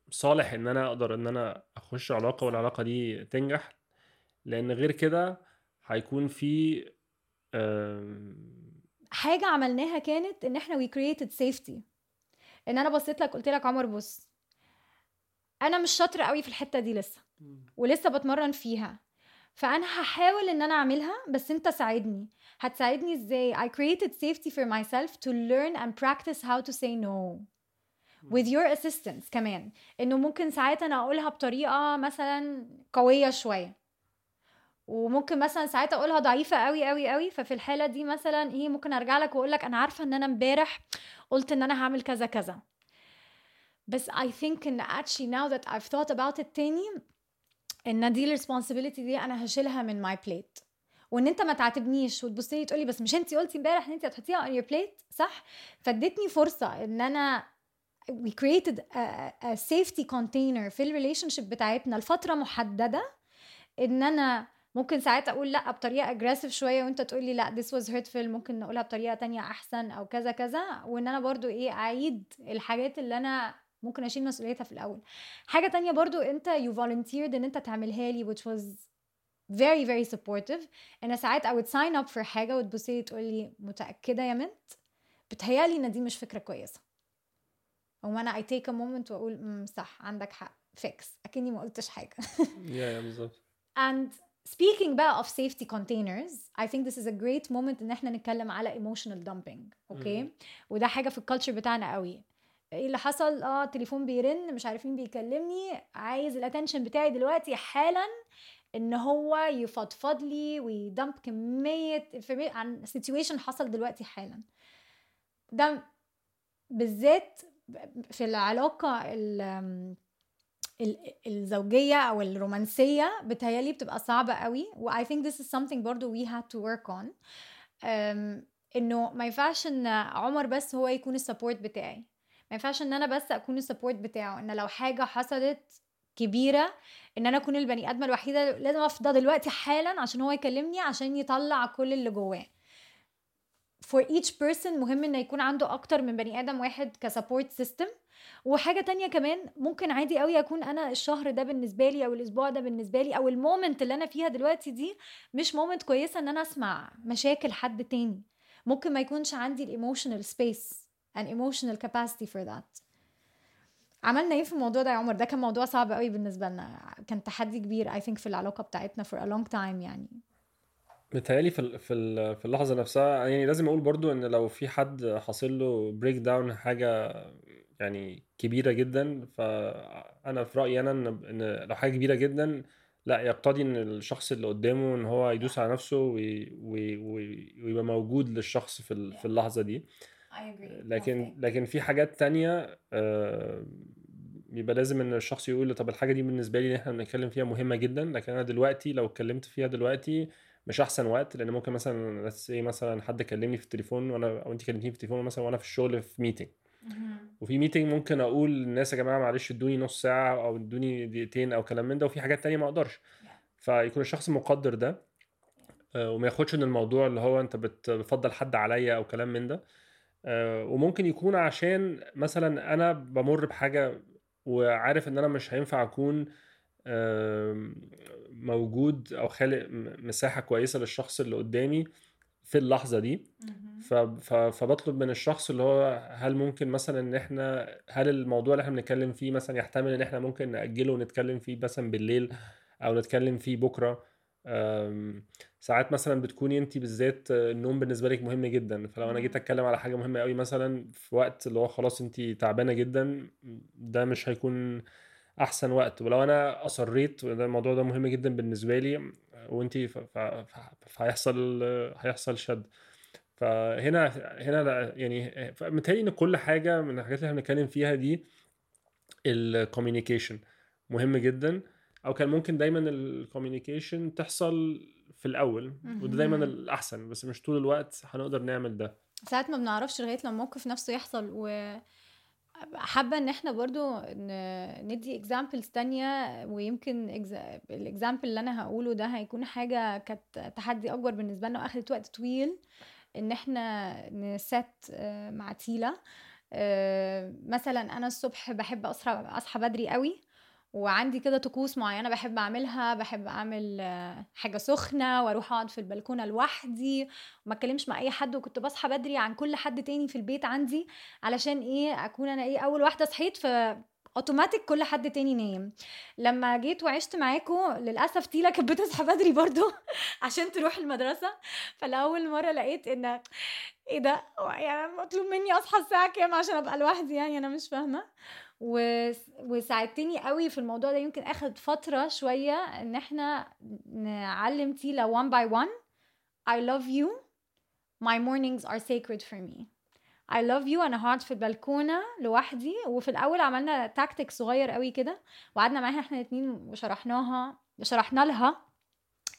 [0.09, 3.75] صالح إن أنا أقدر إن أنا أخش علاقة والعلاقة دي تنجح
[4.45, 5.41] لأن غير كده
[5.85, 6.83] هيكون في
[9.11, 11.73] حاجة عملناها كانت إن إحنا we created safety.
[12.67, 14.29] إن أنا بصيت لك قلت لك عمر بص
[15.61, 17.21] أنا مش شاطرة قوي في الحتة دي لسه
[17.77, 18.99] ولسه بتمرن فيها
[19.53, 22.27] فأنا هحاول إن أنا أعملها بس أنت ساعدني.
[22.59, 27.39] هتساعدني إزاي؟ I created safety for myself to learn and practice how to say no.
[28.29, 33.83] With your assistance كمان إنه ممكن ساعات أنا أقولها بطريقة مثلا قوية شوية.
[34.87, 39.17] وممكن مثلا ساعات أقولها ضعيفة قوي قوي قوي ففي الحالة دي مثلا إيه ممكن أرجع
[39.17, 40.79] لك وأقول لك أنا عارفة إن أنا امبارح
[41.29, 42.59] قلت إن أنا هعمل كذا كذا.
[43.87, 46.83] بس I think إن actually now that I've thought about it تاني
[47.87, 50.63] إن دي responsibility دي أنا هشيلها من my plate.
[51.11, 54.45] وإن أنت ما تعاتبنيش وتبص لي تقولي بس مش انت قلتي امبارح إن انت هتحطيها
[54.45, 55.43] on your plate صح؟
[55.81, 57.52] فادتني فرصة إن أنا
[58.11, 63.11] we created a, a safety container في ال relationship بتاعتنا لفترة محددة
[63.79, 67.87] إن أنا ممكن ساعات أقول لأ بطريقة aggressive شوية وأنت تقول لي لأ this was
[67.89, 72.99] hurtful ممكن نقولها بطريقة تانية أحسن أو كذا كذا وإن أنا برضو إيه أعيد الحاجات
[72.99, 75.01] اللي أنا ممكن أشيل مسؤوليتها في الأول.
[75.47, 78.61] حاجة تانية برضو أنت you volunteered إن أنت تعملها لي which was
[79.51, 80.67] very very supportive.
[81.03, 84.71] أنا ساعات I would sign up for حاجة وتبصي تقول لي متأكدة يا منت؟
[85.31, 86.79] بتهيألي إن دي مش فكرة كويسة.
[88.03, 91.05] أو أنا I take a moment واقول "مم، صح عندك حق fix.
[91.25, 92.15] أكني ما قلتش حاجة.
[92.65, 93.41] يا يا بالظبط.
[93.79, 94.07] And
[94.49, 98.51] speaking بقى of safety containers I think this is a great moment إن إحنا نتكلم
[98.51, 99.59] على emotional dumping
[99.91, 100.31] okay مم.
[100.69, 102.21] وده حاجة في ال culture بتاعنا قوي.
[102.73, 105.81] إيه اللي حصل؟ آه التليفون بيرن مش عارف مين بيكلمني.
[105.95, 108.05] عايز ال attention بتاعي دلوقتي حالا
[108.75, 112.09] إن هو يفضفض لي وي dump كمية
[112.53, 114.41] عن situation حصل دلوقتي حالا.
[115.51, 115.83] ده
[116.69, 117.41] بالذات
[118.11, 119.95] في العلاقة ال-
[120.81, 124.65] ال- الزوجية أو الرومانسية بتهيألي بتبقى صعبة قوي.
[124.75, 127.05] و I think this is something برضو we had to work on.
[128.75, 131.97] إنه ما ينفعش إن عمر بس هو يكون ال support بتاعي.
[132.51, 134.39] ما ينفعش إن أنا بس أكون ال support بتاعه.
[134.39, 135.59] إن لو حاجة حصلت
[136.15, 136.73] كبيرة
[137.17, 141.65] إن أنا أكون البني آدمة الوحيدة لازم أفضى دلوقتي حالا عشان هو يكلمني عشان يطلع
[141.65, 142.45] كل اللي جواه.
[143.91, 147.85] For each person مهم ان يكون عنده أكتر من بني آدم واحد ك support system
[148.45, 152.59] وحاجة تانية كمان ممكن عادي قوي أكون أنا الشهر ده بالنسبة لي أو الأسبوع ده
[152.59, 154.97] بالنسبة لي أو ال moment اللي أنا فيها دلوقتي دي
[155.33, 158.21] مش moment كويسة إن أنا أسمع مشاكل حد تاني.
[158.65, 160.87] ممكن ما يكونش عندي ال emotional space
[161.19, 162.81] and emotional capacity for that.
[164.03, 166.95] عملنا إيه في الموضوع ده يا عمر؟ ده كان موضوع صعب قوي بالنسبة لنا.
[167.07, 170.09] كان تحدي كبير I think في العلاقة بتاعتنا for a long time يعني.
[171.15, 175.59] متهيألي في في في اللحظة نفسها يعني لازم أقول برضو إن لو في حد حاصل
[175.59, 177.13] له breakdown حاجة
[177.79, 182.63] يعني كبيرة جدا فأنا في رأيي أنا إن إن لو حاجة كبيرة جدا
[183.05, 187.83] لأ يقتضي إن الشخص اللي قدامه إن هو يدوس على نفسه وي- وي- وي- ويبقى
[187.83, 189.85] موجود للشخص في في اللحظة دي.
[190.85, 193.65] لكن لكن في حاجات تانية آه،
[194.49, 197.75] بيبقى لازم إن الشخص يقول طب الحاجة دي بالنسبة لي اللي إحنا بنتكلم فيها مهمة
[197.75, 200.27] جدا لكن أنا دلوقتي لو اتكلمت فيها دلوقتي
[200.67, 204.63] مش أحسن وقت لأن ممكن مثلا say مثلا حد كلمني في التليفون وأنا أو انت
[204.63, 206.47] كلمتيني في التليفون مثلا وأنا في الشغل في meeting
[207.41, 211.63] وفي meeting ممكن أقول للناس يا جماعة معلش ادوني نص ساعة أو ادوني دقيقتين أو
[211.63, 213.01] كلام من ده وفي حاجات تانية ما أقدرش.
[213.57, 215.01] فيكون الشخص مقدر ده
[215.95, 219.47] آه، وما ياخدش ان الموضوع اللي هو أنت بت- بتفضل حد عليا أو كلام من
[219.47, 219.63] ده.
[220.25, 224.01] آه، وممكن يكون عشان مثلا أنا بمر بحاجة
[224.45, 226.25] وعارف إن أنا مش هينفع أكون
[228.29, 229.67] موجود أو خالق
[230.03, 231.83] مساحة كويسة للشخص اللي قدامي
[232.43, 233.23] في اللحظة دي.
[234.51, 239.13] فبطلب من الشخص اللي هو هل ممكن مثلا إن إحنا هل الموضوع اللي إحنا بنتكلم
[239.13, 242.33] فيه مثلا يحتمل إن إحنا ممكن نأجله ونتكلم فيه مثلا بالليل
[242.81, 244.03] أو نتكلم فيه بكرة؟
[245.59, 248.87] ساعات مثلا بتكوني انت بالذات النوم بالنسبة لك مهم جدا.
[248.87, 252.21] فلو أنا جيت أتكلم على حاجة مهمة قوي مثلا في وقت اللي هو خلاص انت
[252.21, 253.27] تعبانة جدا
[253.75, 254.81] ده مش هيكون
[255.41, 256.01] أحسن وقت.
[256.01, 259.11] ولو أنا أصريت وده الموضوع ده مهم جدا بالنسبة لي
[259.49, 259.77] وانت
[260.87, 261.63] فهيحصل
[261.97, 262.67] هيحصل شد.
[263.35, 264.07] فهنا
[264.41, 268.25] هنا يعني متهيألي إن كل حاجة من الحاجات اللي إحنا بنتكلم فيها دي
[269.25, 270.39] ال communication
[270.89, 271.61] مهم جدا.
[272.05, 274.81] أو كان ممكن دايما ال communication تحصل
[275.17, 276.35] في الأول وده دايما.
[276.35, 278.95] الأحسن بس مش طول الوقت هنقدر نعمل ده.
[279.29, 281.47] ساعات ما بنعرفش لغاية لما الموقف نفسه يحصل و
[282.75, 283.99] حابة إن إحنا برضو
[284.83, 287.09] ندي examples تانية ويمكن
[287.71, 292.07] ال example اللي أنا هقوله ده هيكون حاجة كانت تحدي أكبر بالنسبة لنا وأخدت وقت
[292.07, 292.57] طويل
[293.15, 295.97] إن إحنا نset آه، مع تيلا.
[296.53, 300.21] آه، مثلا أنا الصبح بحب أصحى أصحى بدري قوي.
[300.73, 306.25] وعندي كده طقوس معينة بحب أعملها بحب أعمل آه، حاجة سخنة وأروح أقعد في البلكونة
[306.25, 307.09] لوحدي.
[307.45, 310.87] وما أتكلمش مع أي حد وكنت بصحى بدري عن كل حد تاني في البيت عندي
[311.23, 313.47] علشان إيه أكون أنا إيه أول واحدة صحيت ف
[314.17, 315.73] اوتوماتيك كل حد تاني نايم
[316.17, 319.71] لما جيت وعشت معاكم للأسف تيلا كانت بتصحى بدري برضو
[320.23, 321.33] عشان تروح المدرسة.
[321.77, 323.21] فلأول مرة لقيت إن
[323.89, 328.03] إيه ده يعني مطلوب مني أصحى الساعة كام عشان أبقى لوحدي يعني؟ أنا مش فاهمة.
[329.39, 330.97] وساعدتني قوي في الموضوع ده.
[330.97, 333.47] يمكن آخد فترة شوية إن إحنا
[333.85, 335.69] نعلم تيلا one by one.
[336.49, 337.09] I love you.
[338.03, 339.67] My mornings are sacred for me.
[340.29, 340.79] I love you.
[340.79, 342.73] أنا هقعد في البلكونة لوحدي.
[342.87, 345.21] وفي الأول عملنا تاكتيك صغير قوي كده.
[345.55, 348.61] وقعدنا معاها إحنا الاتنين وشرحناها شرحنا لها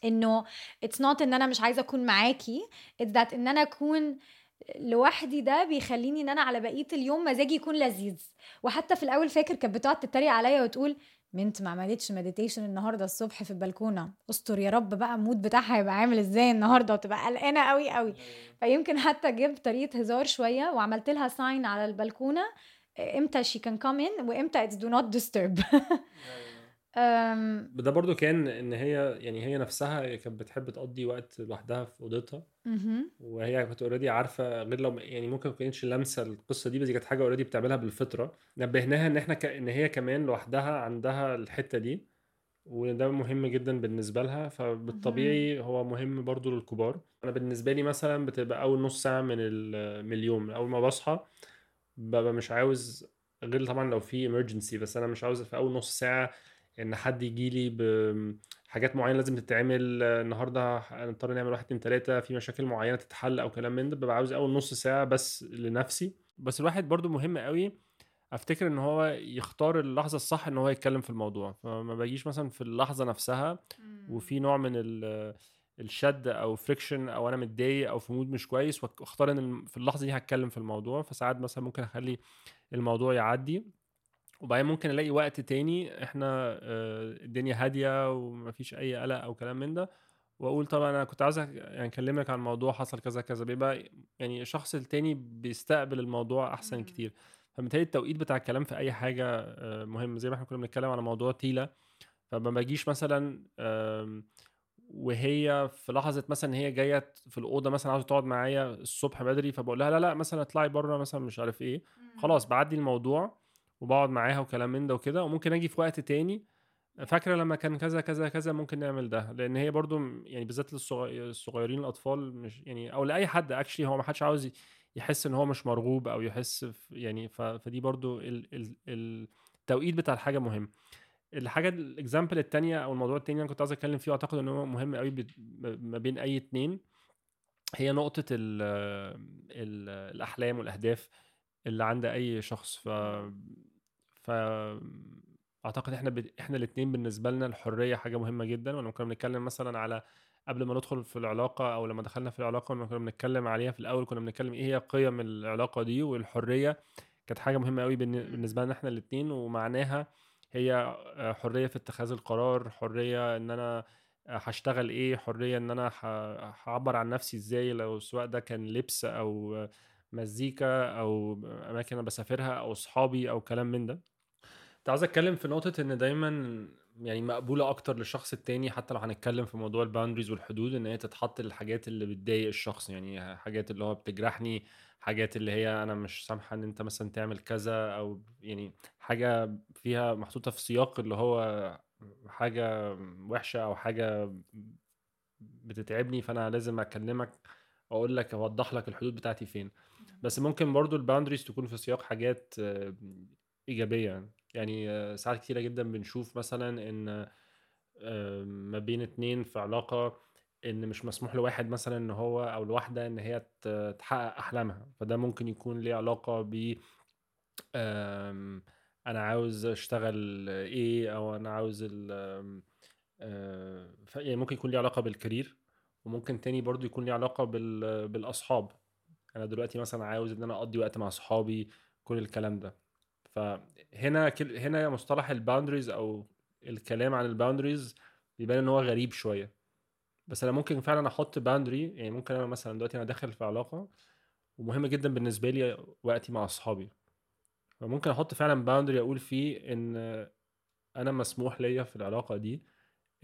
[0.04, 0.44] إنه
[0.86, 2.68] it's not إن أنا مش عايزة أكون معاكي.
[3.02, 4.18] It's that إن أنا أكون
[4.80, 8.16] لوحدي ده بيخليني إن أنا على بقية اليوم مزاجي يكون لذيذ.
[8.62, 10.96] وحتى في الأول فاكر كانت بتقعد تتريق عليا وتقول
[11.32, 14.12] بنت ما عملتش meditation النهارده الصبح في البلكونة.
[14.30, 18.14] استر يا رب بقى ال mood بتاعها هيبقى عامل إزاي النهارده وتبقى قلقانة قوي قوي
[18.60, 22.42] فيمكن حتى جبت طريقة هزار شوية وعملت لها sign على البلكونة
[22.98, 25.60] إمتى she can come in وإمتى it's do not disturb.
[26.96, 32.00] أم، ده برضو كان إن هي يعني هي نفسها كانت بتحب تقضي وقت لوحدها في
[32.00, 32.46] أوضتها.
[33.20, 36.92] وهي كانت already عارفة غير لو يعني ممكن ما كانتش لامسه القصة دي بس دي
[36.92, 38.32] كانت حاجة already بتعملها بالفطرة.
[38.58, 39.44] نبهناها إن إحنا ك...
[39.46, 42.06] إن هي كمان لوحدها عندها الحتة دي
[42.66, 44.48] وده مهم جدا بالنسبة لها.
[44.48, 47.00] فبالطبيعي هو مهم برضو للكبار.
[47.24, 51.24] أنا بالنسبة لي مثلا بتبقى أول نص ساعة من ال- من اليوم أول ما بصحى
[51.96, 53.06] ببقى مش عاوز
[53.44, 56.30] غير طبعا لو في emergency بس أنا مش عاوز في أول نص ساعة
[56.80, 57.68] إن حد يجي لي
[58.68, 63.50] بحاجات معينة لازم تتعمل النهاردة هنضطر نعمل واحد اتنين تلاتة في مشاكل معينة تتحل أو
[63.50, 66.14] كلام من ده ببقى عاوز أول نص ساعة بس لنفسي.
[66.38, 67.72] بس الواحد برضو مهم قوي
[68.32, 71.52] أفتكر إن هو يختار اللحظة الصح إن هو يتكلم في الموضوع.
[71.52, 73.58] فما باجيش مثلا في اللحظة نفسها
[74.08, 75.34] وفي نوع من ال-
[75.80, 80.06] الشد أو friction أو أنا متضايق أو في mood مش كويس واختار إن في اللحظة
[80.06, 81.02] دي هتكلم في الموضوع.
[81.02, 82.18] فساعات مثلا ممكن أخلي
[82.74, 83.64] الموضوع يعدي.
[84.40, 86.26] وبعدين ممكن ألاقي وقت تاني إحنا
[86.62, 89.90] آه، الدنيا هادية ومفيش أي قلق أو كلام من ده
[90.38, 93.84] وأقول طبعا أنا كنت عاوز أك- يعني أكلمك عن موضوع حصل كذا كذا بيبقى
[94.18, 96.84] يعني الشخص التاني بيستقبل الموضوع أحسن مم.
[96.84, 97.12] كتير
[97.52, 101.02] فبالتالي التوقيت بتاع الكلام في أي حاجة آه، مهم زي ما إحنا كنا بنتكلم على
[101.02, 101.72] موضوع تيلا
[102.30, 103.44] فما باجيش مثلا
[104.90, 109.78] وهي في لحظة مثلا هي جاية في الأوضة مثلا عاوزة تقعد معايا الصبح بدري فبقول
[109.78, 111.82] لها لا لا مثلا اطلعي بره مثلا مش عارف إيه
[112.16, 113.43] خلاص بعدي الموضوع
[113.84, 116.44] وبقعد معاها وكلام من ده وكده وممكن آجي في وقت تاني
[117.06, 121.78] فاكرة لما كان كذا كذا كذا ممكن نعمل ده لأن هي برضو يعني بالذات للصغيرين
[121.78, 124.50] الأطفال مش يعني أو لأي حد actually هو ما حدش عاوز
[124.96, 129.28] يحس إن هو مش مرغوب أو يحس يعني فدي برضو ال ال ال
[129.60, 130.70] التوقيت بتاع الحاجة مهم.
[131.34, 134.66] الحاجة ال example التانية أو الموضوع التاني أنا كنت عايز أتكلم فيه وأعتقد إن هو
[134.66, 135.26] مهم قوي
[135.62, 136.80] ما بين أي اتنين
[137.74, 138.62] هي نقطة ال
[139.50, 141.08] ال الأحلام والأهداف
[141.66, 142.76] اللي عند أي شخص.
[142.76, 142.88] ف
[144.24, 144.30] ف
[145.66, 146.26] أعتقد إحنا ب...
[146.40, 150.02] إحنا الاثنين بالنسبة لنا الحرية حاجة مهمة جدا ولما كنا بنتكلم مثلا على
[150.48, 153.80] قبل ما ندخل في العلاقة أو لما دخلنا في العلاقة لما كنا بنتكلم عليها في
[153.80, 156.80] الأول كنا بنتكلم إيه هي قيم العلاقة دي والحرية
[157.26, 160.06] كانت حاجة مهمة قوي بالن- بالنسبة لنا إحنا الاثنين ومعناها
[160.52, 160.74] هي
[161.16, 163.78] آه، حرية في اتخاذ القرار حرية إن أنا
[164.26, 165.90] آه، هشتغل إيه حرية إن أنا
[166.64, 169.66] هعبر عن نفسي إزاي لو سواء ده كان لبس أو
[170.12, 171.32] مزيكا أو
[171.70, 174.13] أماكن أنا بسافرها أو أصحابي أو كلام من ده.
[174.84, 176.68] كنت عاوز أتكلم في نقطة إن دايما
[177.00, 181.40] يعني مقبولة أكتر للشخص التاني حتى لو هنتكلم في موضوع الباوندريز والحدود إن هي تتحط
[181.40, 182.90] للحاجات اللي بتضايق الشخص.
[182.90, 184.66] يعني حاجات اللي هو بتجرحني
[185.00, 190.14] حاجات اللي هي أنا مش سامحة إن أنت مثلا تعمل كذا أو يعني حاجة فيها
[190.14, 191.80] محطوطة في سياق اللي هو
[192.28, 192.96] حاجة
[193.28, 194.32] وحشة أو حاجة
[195.40, 197.30] بتتعبني فأنا لازم أكلمك
[197.92, 199.70] أقول لك أوضح لك الحدود بتاعتي فين.
[200.22, 202.54] بس ممكن برضو الباوندريز تكون في سياق حاجات
[203.68, 204.30] إيجابية يعني.
[204.56, 207.26] آه، ساعات كتيرة جدا بنشوف مثلا إن
[207.98, 210.20] آه، ما بين اتنين في علاقة
[210.64, 213.46] إن مش مسموح لواحد مثلا إن هو أو لواحده إن هي
[213.98, 214.88] تحقق أحلامها.
[215.00, 216.74] فده ممكن يكون ليه علاقة ب
[219.06, 222.10] أنا عاوز أشتغل إيه أو أنا عاوز ال
[223.20, 225.56] آه، يعني ممكن يكون ليه علاقة بال career
[226.04, 228.72] وممكن تاني برضو يكون ليه علاقة بال- بالأصحاب.
[229.36, 231.70] أنا دلوقتي مثلا عاوز إن أنا أقضي وقت مع أصحابي
[232.04, 232.83] كل الكلام ده.
[233.34, 236.26] فهنا كل هنا مصطلح ال boundaries أو
[236.66, 237.94] الكلام عن ال boundaries
[238.38, 239.54] بيبان إن هو غريب شوية.
[240.26, 243.88] بس أنا ممكن فعلا أحط boundary يعني ممكن أنا مثلا دلوقتي أنا داخل في علاقة
[244.58, 246.90] ومهم جدا بالنسبة لي وقتي مع أصحابي.
[247.80, 249.96] فممكن أحط فعلا boundary أقول فيه إن
[250.96, 252.62] أنا مسموح ليا في العلاقة دي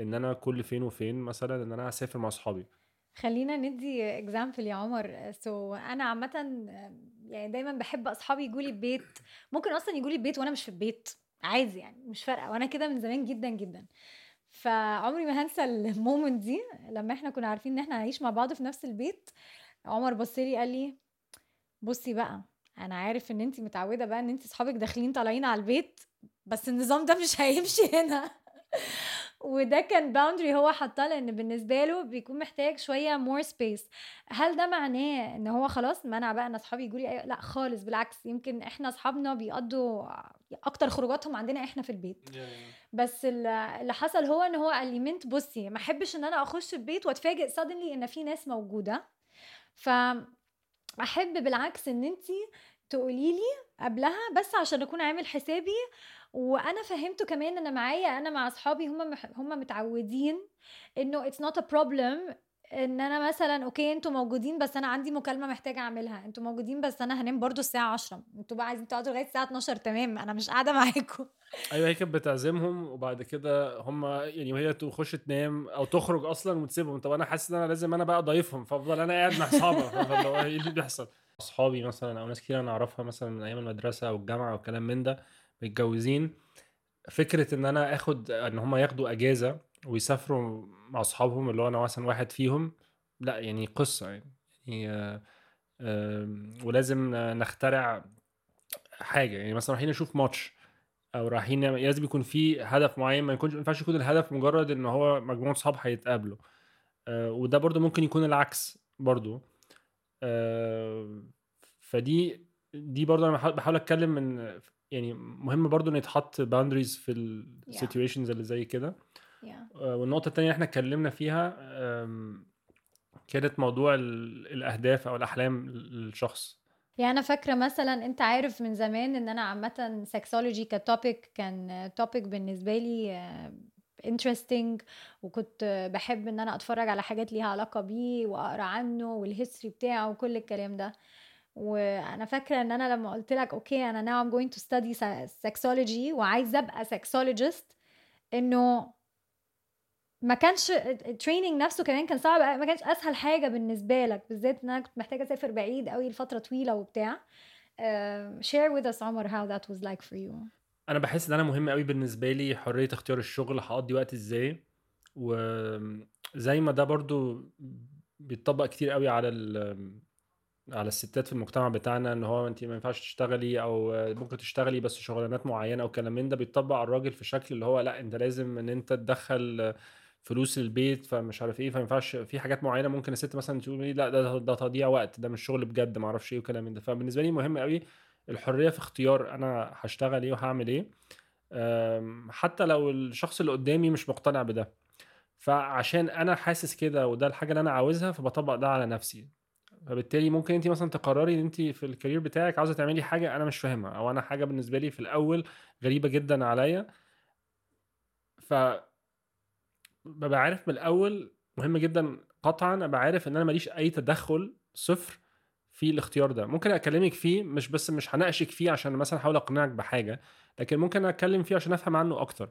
[0.00, 2.66] إن أنا كل فين وفين مثلا إن أنا أسافر مع أصحابي.
[3.14, 5.32] خلينا ندي example يا عمر.
[5.32, 6.30] so أنا عامه
[7.28, 9.18] يعني دايما بحب أصحابي يجوا لي البيت.
[9.52, 11.08] ممكن أصلا يجوا لي البيت وأنا مش في البيت.
[11.42, 12.50] عادي يعني مش فارقة.
[12.50, 13.86] وأنا كده من زمان جدا جدا.
[14.50, 16.60] فعمري ما هنسى ال moment دي.
[16.90, 19.30] لما إحنا كنا عارفين إن إحنا هنعيش مع بعض في نفس البيت
[19.84, 20.96] عمر بص لي قال لي
[21.82, 22.42] بصي بقى
[22.78, 26.00] أنا عارف إن انت متعودة بقى إن انت أصحابك داخلين طالعين على البيت
[26.46, 28.30] بس النظام ده مش هيمشي هنا.
[29.40, 33.88] وده كان boundary هو حطاه لأن بالنسبة له بيكون محتاج شوية more space
[34.28, 37.22] هل ده معناه إن هو خلاص منع بقى إن أصحابي يجوا لي.
[37.26, 40.08] لا خالص بالعكس يمكن إحنا أصحابنا بيقضوا
[40.64, 42.30] أكتر خروجاتهم عندنا إحنا في البيت.
[42.92, 46.42] بس ال- اللي حصل هو إن هو قال لي مينا بصي ما أحبش إن أنا
[46.42, 49.04] أخش البيت وأتفاجئ suddenly إن في ناس موجودة.
[49.74, 49.88] ف
[51.00, 52.24] أحب بالعكس إن انت
[52.90, 55.70] تقولي لي قبلها بس عشان أكون عامل حسابي
[56.32, 59.14] وأنا فهمته كمان إن معايا أنا مع أصحابي هم.
[59.36, 60.48] هم متعودين
[60.98, 62.36] إنه it's not a problem
[62.72, 67.02] إن أنا مثلا okay أنتوا موجودين بس أنا عندي مكالمة محتاجة أعملها أنتوا موجودين بس
[67.02, 70.50] أنا هنام برضو الساعة 10 أنتوا بقى عايزين تقعدوا لغاية الساعة 12 تمام أنا مش
[70.50, 71.26] قاعدة معاكم.
[71.72, 77.00] أيوه هي كانت بتعزمهم وبعد كده هم يعني وهي تخش تنام أو تخرج أصلا وتسيبهم.
[77.00, 79.46] طب أنا حاسس إن أنا لازم أنا بقى ضيفهم فأفضل أنا قاعد مع
[80.26, 81.08] هو إيه اللي بيحصل؟
[81.40, 85.02] أصحابي مثلا أو ناس كتير أنا أعرفها مثلا من أيام المدرسة أو الجامعة والكلام من
[85.02, 85.16] ده
[85.62, 86.34] متجوزين.
[87.10, 92.06] فكرة إن أنا آخد إن هم ياخدوا أجازة ويسافروا مع أصحابهم اللي هو أنا مثلا
[92.06, 92.72] واحد فيهم
[93.20, 94.32] لأ يعني قصة يعني,
[94.66, 95.20] يعني
[95.80, 96.28] آه،
[96.64, 98.04] ولازم نخترع
[98.92, 99.36] حاجة.
[99.36, 100.52] يعني مثلا رايحين نشوف ماتش
[101.14, 103.24] أو رايحين لازم يكون في هدف معين.
[103.24, 106.36] ما يكونش ما ينفعش يكون الهدف مجرد إن هو مجموعة صحاب هيتقابلوا.
[107.08, 109.42] آه، وده برضو ممكن يكون العكس برضو.
[110.22, 111.22] آه،
[111.80, 117.23] فدي دي برضو أنا بحاول أتكلم من يعني مهم برضو إن يتحط boundaries في ال
[117.23, 118.94] situations اللي زي كده.
[119.44, 119.76] Yeah.
[119.76, 121.56] آه، والنقطة التانية اللي إحنا اتكلمنا فيها
[123.28, 126.60] كانت موضوع ال- الأهداف أو الأحلام للشخص.
[126.98, 131.90] يعني أنا فاكرة مثلا أنت عارف من زمان إن أنا عامة sexology ك topic كان
[131.96, 133.30] topic بالنسبة لي
[134.06, 134.82] interesting
[135.22, 140.10] وكنت بحب إن أنا أتفرج على حاجات ليها علاقة بيه وأقرأ عنه وال history بتاعه
[140.10, 140.92] وكل الكلام ده.
[141.54, 144.94] وأنا فاكرة إن أنا لما قلت لك okay أنا now I'm going to study
[145.48, 147.74] sexology وعايزة أبقى sexologist
[148.34, 148.92] إنه
[150.22, 154.64] ما كانش ال training نفسه كمان كان صعب ما كانش أسهل حاجة بالنسبة لك بالذات
[154.64, 157.20] إن أنا كنت محتاجة أسافر بعيد قوي لفترة طويلة وبتاع.
[158.40, 160.34] share with us عمر how that was like for you.
[160.88, 164.64] أنا بحس إن أنا مهم قوي بالنسبة لي حرية اختيار الشغل هقضي وقت إزاي.
[165.16, 167.44] وزي ما ده برضو
[168.20, 169.28] بيتطبق كتير قوي على
[170.72, 174.96] على الستات في المجتمع بتاعنا إن هو انت ما ينفعش تشتغلي أو ممكن تشتغلي بس
[174.98, 178.14] شغلانات معينة أو كلام من ده بيتطبق على الراجل في شكل اللي هو لأ أنت
[178.14, 179.74] لازم إن أنت تدخل
[180.22, 184.08] فلوس البيت فمش عارف إيه فما ينفعش في حاجات معينة ممكن الست مثلا تقول لأ
[184.08, 186.80] ده ده تضييع وقت ده مش شغل بجد ما أعرفش إيه وكلام من ده.
[186.80, 187.82] فبالنسبة لي مهم قوي
[188.28, 190.90] الحرية في اختيار أنا هشتغل إيه وهعمل إيه.
[192.30, 194.72] حتى لو الشخص اللي قدامي مش مقتنع بده.
[195.38, 199.39] فعشان أنا حاسس كده وده الحاجة اللي أنا عاوزها فبطبق ده على نفسي.
[199.86, 203.58] فبالتالي ممكن انت مثلا تقرري ان انت في الكارير بتاعك عاوزة تعملي حاجة أنا مش
[203.58, 205.44] فاهمها أو أنا حاجة بالنسبة لي في الأول
[205.84, 206.86] غريبة جدا عليا.
[208.38, 208.54] ف
[210.04, 215.18] ببقى عارف من الأول مهم جدا قطعا أبقى عارف إن أنا ماليش أي تدخل صفر
[215.72, 216.46] في الاختيار ده.
[216.46, 220.20] ممكن أكلمك فيه مش بس مش هناقشك فيه عشان مثلا أحاول أقنعك بحاجة
[220.58, 222.50] لكن ممكن أتكلم فيه عشان أفهم عنه أكتر.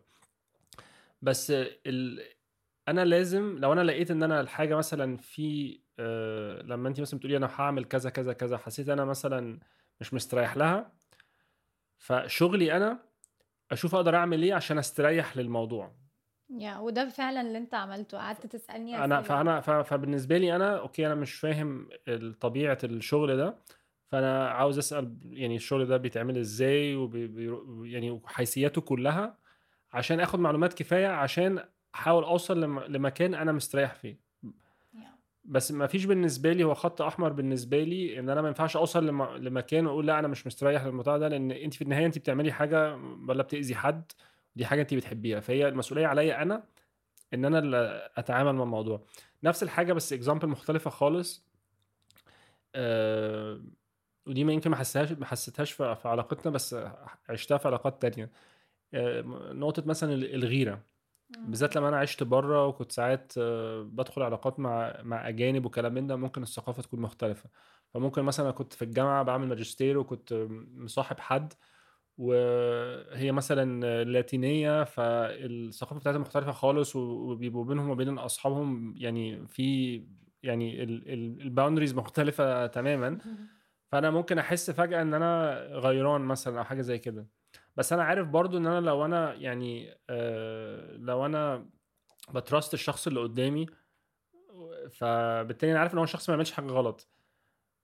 [1.21, 1.51] بس
[1.85, 2.23] ال...
[2.87, 7.37] أنا لازم لو أنا لقيت إن أنا الحاجة مثلا في آه لما انت مثلا بتقولي
[7.37, 9.59] أنا هعمل كذا كذا كذا حسيت أنا مثلا
[10.01, 10.91] مش مستريح لها
[11.97, 12.99] فشغلي أنا
[13.71, 15.95] أشوف أقدر أعمل إيه عشان أستريح للموضوع
[16.57, 19.21] يا وده فعلا اللي أنت عملته قعدت تسألني أنا.
[19.21, 21.89] فأنا فبالنسبة لي أنا أوكي أنا مش فاهم
[22.41, 23.57] طبيعة الشغل ده
[24.07, 27.51] فأنا عاوز أسأل يعني الشغل ده بيتعمل إزاي وبي
[27.91, 29.37] يعني حيثياته كلها
[29.93, 31.63] عشان آخد معلومات كفاية عشان
[31.95, 34.28] أحاول أوصل لم- لمكان أنا مستريح فيه.
[35.49, 39.07] بس ما فيش بالنسبة لي هو خط أحمر بالنسبة لي إن أنا ما ينفعش أوصل
[39.07, 39.23] لم...
[39.23, 42.95] لمكان وأقول لأ أنا مش مستريح للموضوع ده لأن أنت في النهاية أنت بتعملي حاجة
[43.27, 44.11] ولا بتأذي حد
[44.55, 45.39] دي حاجة أنت بتحبيها.
[45.39, 46.63] فهي المسؤولية عليا أنا
[47.33, 49.05] إن أنا اللي أتعامل مع الموضوع.
[49.43, 51.45] نفس الحاجة بس اكزامبل مختلفة خالص.
[52.75, 53.61] آه
[54.27, 56.75] ودي ما يمكن ما حسيتهاش ما حسيتهاش في علاقتنا بس
[57.29, 58.31] عشتها في علاقات تانية.
[58.93, 59.21] آه
[59.53, 60.83] نقطة مثلا الغيرة.
[61.43, 66.07] بالذات لما أنا عشت بره وكنت ساعات آه، بدخل علاقات مع مع أجانب وكلام من
[66.07, 67.49] ده ممكن الثقافة تكون مختلفة.
[67.93, 70.33] فممكن مثلا كنت في الجامعة بعمل ماجستير وكنت
[70.75, 71.53] مصاحب حد
[72.17, 80.07] وهي مثلا لاتينية فالثقافة بتاعتها مختلفة خالص وبيبقوا بينهم وبين أصحابهم يعني في
[80.43, 83.17] يعني الباوندريز مختلفة تماما.
[83.91, 87.27] فأنا ممكن أحس فجأة إن أنا غيران مثلا أو حاجة زي كده.
[87.79, 91.69] بس أنا عارف برضو إن أنا لو أنا يعني آه لو أنا
[92.33, 93.65] بتراست الشخص اللي قدامي
[94.91, 97.07] فبالتالي أنا عارف إن هو الشخص ما يعملش حاجة غلط.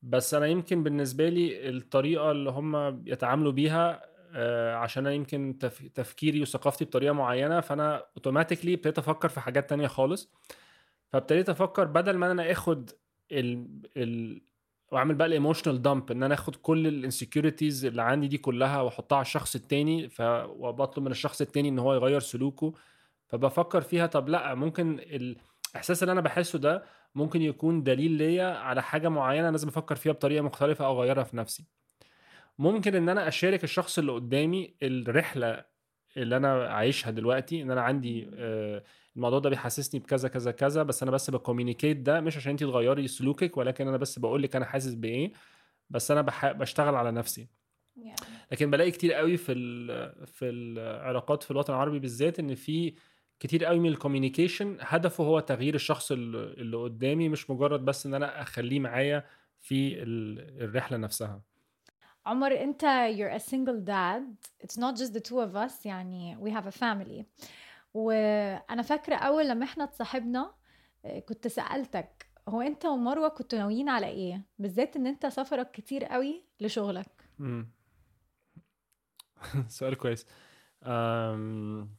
[0.01, 4.01] بس أنا يمكن بالنسبة لي الطريقة اللي هم يتعاملوا بيها
[4.33, 5.87] آه عشان أنا يمكن تف...
[5.87, 10.31] تفكيري وثقافتي بطريقة معينة فأنا automatically ابتديت أفكر في حاجات تانية خالص.
[11.13, 12.91] فابتديت أفكر بدل ما أنا آخد
[13.31, 13.67] ال...
[13.97, 14.41] ال...
[14.91, 18.81] وأعمل بقى ال emotional dump إن أنا آخد كل ال insecurities اللي عندي دي كلها
[18.81, 20.21] وأحطها على الشخص التاني ف...
[20.47, 22.73] وبطلب من الشخص التاني إن هو يغير سلوكه.
[23.27, 26.83] فبفكر فيها طب لأ ممكن الاحساس اللي أنا بحسه ده
[27.15, 31.37] ممكن يكون دليل ليا على حاجة معينة لازم أفكر فيها بطريقة مختلفة أو أغيرها في
[31.37, 31.65] نفسي.
[32.59, 35.63] ممكن إن أنا أشارك الشخص اللي قدامي الرحلة
[36.17, 38.83] اللي أنا عايشها دلوقتي إن أنا عندي آه
[39.15, 43.07] الموضوع ده بيحسسني بكذا كذا كذا بس أنا بس بكوميونيكيت ده مش عشان أنت تغيري
[43.07, 45.31] سلوكك ولكن أنا بس بقول لك أنا حاسس بإيه
[45.89, 46.51] بس أنا بح...
[46.51, 47.47] بشتغل على نفسي.
[48.51, 49.53] لكن بلاقي كتير قوي في
[50.25, 52.93] في العلاقات في الوطن العربي بالذات إن في
[53.39, 58.41] كتير قوي من الكوميونيكيشن هدفه هو تغيير الشخص اللي قدامي مش مجرد بس إن أنا
[58.41, 59.25] أخليه معايا
[59.59, 61.41] في الرحلة نفسها.
[62.25, 62.81] عمر أنت
[63.17, 64.23] you're a single dad.
[64.65, 67.23] It's not just the two of us يعني we have a family.
[67.95, 70.53] وأنا فاكرة أول لما إحنا اتصاحبنا
[71.05, 76.05] آه، كنت سألتك هو أنت ومروة كنتوا ناويين على إيه؟ بالذات إن أنت سفرك كتير
[76.05, 77.29] قوي لشغلك.
[79.67, 80.27] سؤال كويس.
[80.83, 81.95] أم...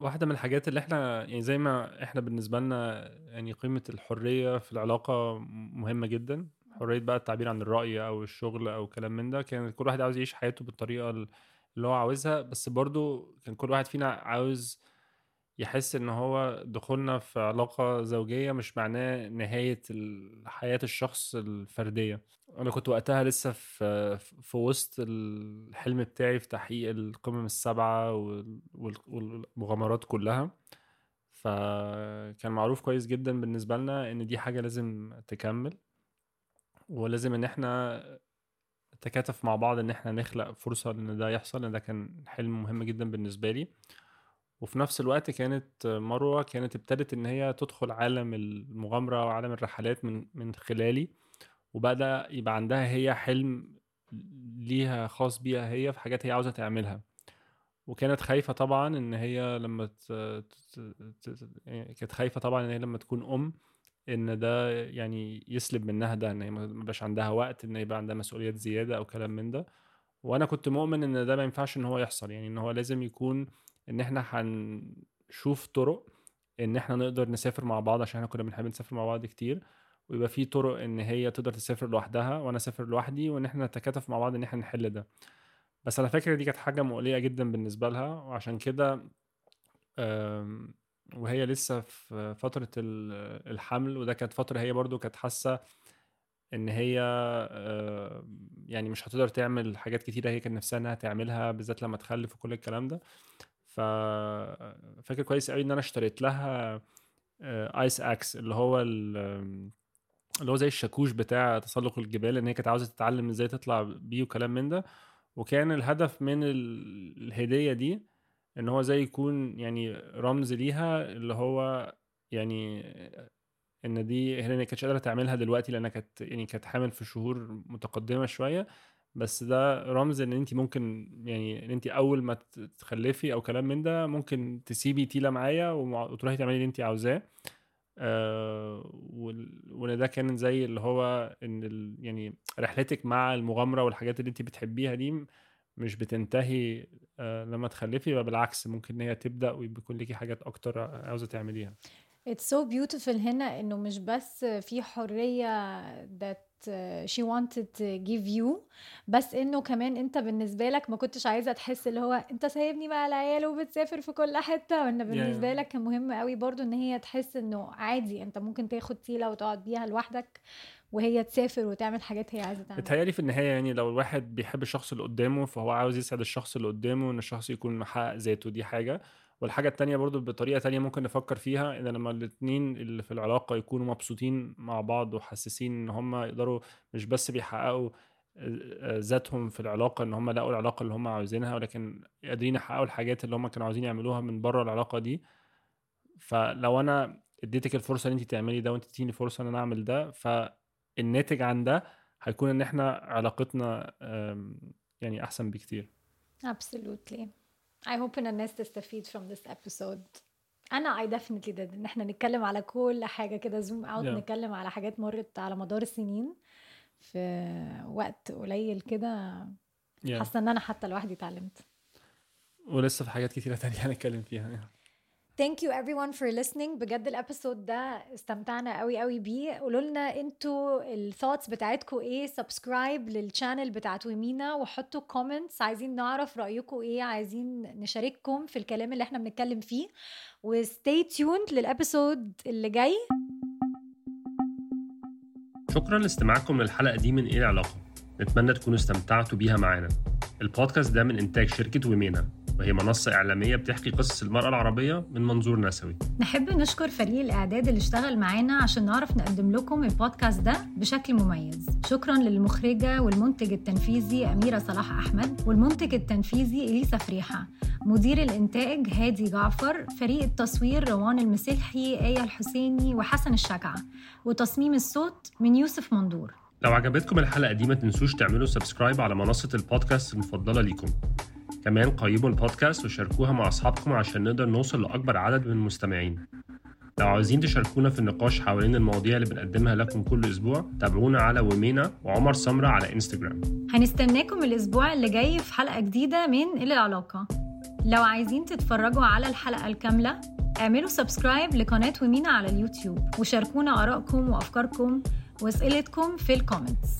[0.00, 4.72] واحدة من الحاجات اللي إحنا يعني زي ما إحنا بالنسبة لنا يعني قيمة الحرية في
[4.72, 5.38] العلاقة
[5.72, 6.48] مهمة جدا.
[6.70, 9.42] حرية بقى التعبير عن الرأي أو الشغل أو كلام من ده.
[9.42, 11.26] كان كل واحد عاوز يعيش حياته بالطريقة
[11.76, 14.82] اللي هو عاوزها بس برضو كان كل واحد فينا عاوز
[15.58, 19.82] يحس إن هو دخولنا في علاقة زوجية مش معناه نهاية
[20.46, 22.20] حياة الشخص الفردية.
[22.58, 28.12] أنا كنت وقتها لسه في في وسط الحلم بتاعي في تحقيق القمم السبعة
[29.04, 30.50] والمغامرات كلها.
[31.32, 35.78] فكان معروف كويس جدا بالنسبة لنا إن دي حاجة لازم تكمل
[36.88, 38.02] ولازم إن إحنا
[39.02, 43.10] نتكاتف مع بعض إن إحنا نخلق فرصة إن ده يحصل ده كان حلم مهم جدا
[43.10, 43.68] بالنسبة لي.
[44.60, 50.26] وفي نفس الوقت كانت مروة كانت ابتدت إن هي تدخل عالم المغامرة وعالم الرحلات من
[50.34, 51.08] من خلالي
[51.74, 53.76] وبدأ يبقى عندها هي حلم
[54.58, 57.00] ليها خاص بيها هي في حاجات هي عاوزة تعملها.
[57.86, 60.12] وكانت خايفة طبعا إن هي لما ت...
[60.12, 60.94] ت...
[61.66, 63.52] يعني كانت خايفة طبعا إن هي لما تكون أم
[64.08, 68.56] إن ده يعني يسلب منها ده إن هي ما عندها وقت إن يبقى عندها مسؤوليات
[68.56, 69.66] زيادة أو كلام من ده.
[70.22, 73.46] وأنا كنت مؤمن إن ده ما ينفعش إن هو يحصل يعني إن هو لازم يكون
[73.88, 76.06] إن إحنا هنشوف طرق
[76.60, 79.62] إن إحنا نقدر نسافر مع بعض عشان إحنا كنا بنحب نسافر مع بعض كتير.
[80.08, 84.18] ويبقى في طرق إن هي تقدر تسافر لوحدها وأنا أسافر لوحدي وإن إحنا نتكاتف مع
[84.18, 85.06] بعض إن إحنا نحل ده.
[85.84, 89.04] بس على فكرة دي كانت حاجة مقلقة جدا بالنسبة لها وعشان كده
[91.14, 95.60] وهي لسه في فترة الحمل وده كانت فترة هي برضو كانت حاسة
[96.54, 96.94] إن هي
[98.66, 102.52] يعني مش هتقدر تعمل حاجات كتيرة هي كان نفسها إنها تعملها بالذات لما تخلف وكل
[102.52, 103.00] الكلام ده.
[103.66, 103.80] ف
[105.02, 106.80] فاكر كويس قوي إن أنا اشتريت لها
[107.42, 112.68] ايس آه، إكس اللي هو اللي هو زي الشاكوش بتاع تسلق الجبال إن هي كانت
[112.68, 114.84] عاوزة تتعلم إزاي تطلع بيه وكلام من ده.
[115.36, 118.02] وكان الهدف من الهدية دي
[118.58, 121.92] إن هو زي يكون يعني رمز ليها اللي هو
[122.32, 122.82] يعني
[123.84, 127.62] إن دي هي ما كانتش قادرة تعملها دلوقتي لأنها كانت يعني كانت حامل في شهور
[127.66, 128.66] متقدمة شوية.
[129.14, 132.34] بس ده رمز إن انت ممكن يعني إن انت أول ما
[132.78, 137.22] تخلفي أو كلام من ده ممكن تسيبي تيلا معايا وتروحي تعملي اللي انت عاوزاه.
[137.98, 138.90] آه
[139.70, 144.94] وإن ده كان زي اللي هو إن يعني رحلتك مع المغامرة والحاجات اللي انت بتحبيها
[144.94, 145.24] دي
[145.76, 146.86] مش بتنتهي
[147.18, 151.74] آه لما تخلفي بل بالعكس ممكن إن هي تبدأ ويكون ليكي حاجات أكتر عاوزة تعمليها.
[152.28, 155.82] It's so beautiful هنا إنه مش بس في حرية
[156.18, 156.52] that
[157.06, 158.60] she wanted to give you
[159.08, 163.06] بس إنه كمان أنت بالنسبة لك ما كنتش عايزة تحس اللي هو أنت سايبني مع
[163.06, 164.84] العيال وبتسافر في كل حتة.
[164.84, 165.56] وان بالنسبة yeah.
[165.56, 169.64] لك كان مهم قوي برضو إن هي تحس إنه عادي أنت ممكن تاخد تيلة وتقعد
[169.64, 170.40] بيها لوحدك.
[170.92, 172.84] وهي تسافر وتعمل حاجات هي عايزة تعملها.
[172.84, 176.68] بتهيألي في النهاية يعني لو الواحد بيحب الشخص اللي قدامه فهو عاوز يسعد الشخص اللي
[176.68, 179.00] قدامه إن الشخص يكون محقق ذاته دي حاجة.
[179.40, 183.86] والحاجة التانية برضو بطريقة تانية ممكن نفكر فيها إن لما الاتنين اللي في العلاقة يكونوا
[183.86, 186.60] مبسوطين مع بعض وحاسسين إن هم يقدروا
[186.94, 187.90] مش بس بيحققوا
[188.36, 193.24] آه، ذاتهم في العلاقة إن هم لقوا العلاقة اللي هم عاوزينها ولكن قادرين يحققوا الحاجات
[193.24, 195.22] اللي هم كانوا عاوزين يعملوها من بره العلاقة دي.
[196.20, 200.10] فلو أنا اديتك الفرصة ان أنت تعملي ده وأنت تديني فرصة إن أنا أعمل ده
[200.96, 201.84] فالناتج عن ده
[202.22, 203.94] هيكون إن إحنا علاقتنا
[205.00, 205.88] يعني أحسن بكتير
[206.46, 207.26] absolutely
[207.86, 210.20] I hope إن الناس تستفيد from this episode
[210.72, 214.08] أنا I definitely did إن إحنا نتكلم على كل حاجة كده zoom out yeah.
[214.08, 216.34] نتكلم على حاجات مرت على مدار السنين
[216.98, 219.44] في وقت قليل كده
[220.06, 220.12] yeah.
[220.12, 221.58] حاسة إن أنا حتى لوحدي اتعلمت
[222.66, 224.70] ولسه في حاجات كتيرة تانية هنتكلم فيها.
[225.42, 226.78] Thank you everyone for listening.
[226.78, 229.52] بجد ال episode ده استمتعنا قوي قوي بيه.
[229.52, 232.26] قولوا لنا أنتوا ال thoughts بتاعتكم إيه.
[232.26, 237.02] subscribe لل channel بتاعت ومينا وحطوا comments عايزين نعرف رايكم إيه.
[237.02, 239.88] عايزين نشارككم في الكلام اللي إحنا بنتكلم فيه.
[240.42, 242.94] و stay tuned لل episode اللي جاي.
[245.74, 247.74] شكرا لاستماعكم للحلقة دي من إيه العلاقة؟
[248.20, 249.88] نتمنى تكونوا استمتعتوا بيها معانا.
[250.42, 252.28] البودكاست ده من إنتاج شركة ويمينا
[252.62, 255.96] وهي منصة إعلامية بتحكي قصص المرأة العربية من منظور نسوي.
[256.20, 261.66] نحب نشكر فريق الإعداد اللي اشتغل معانا عشان نعرف نقدم لكم البودكاست ده بشكل مميز.
[261.86, 267.46] شكرا للمخرجة والمنتج التنفيذي أميرة صلاح أحمد والمنتج التنفيذي إليسا فريحة.
[267.86, 273.74] مدير الإنتاج هادي جعفر فريق التصوير روان المسلحي آية الحسيني وحسن الشجعة.
[274.24, 276.34] وتصميم الصوت من يوسف مندور.
[276.62, 280.86] لو عجبتكم الحلقة دي ما تنسوش تعملوا subscribe على منصة البودكاست المفضلة ليكم.
[281.64, 286.26] كمان قيموا البودكاست وشاركوها مع أصحابكم عشان نقدر نوصل لأكبر عدد من المستمعين.
[287.00, 291.90] لو عاوزين تشاركونا في النقاش حوالين المواضيع اللي بنقدمها لكم كل أسبوع تابعونا على ومينا
[292.04, 293.40] وعمر سمرة على إنستجرام.
[293.74, 297.26] هنستناكم الأسبوع اللي جاي في حلقة جديدة من إلى العلاقة
[297.84, 300.20] لو عايزين تتفرجوا على الحلقة الكاملة
[300.60, 305.02] اعملوا subscribe لقناة ومينا على اليوتيوب وشاركونا آرائكم وأفكاركم
[305.42, 306.96] وأسئلتكم في ال comments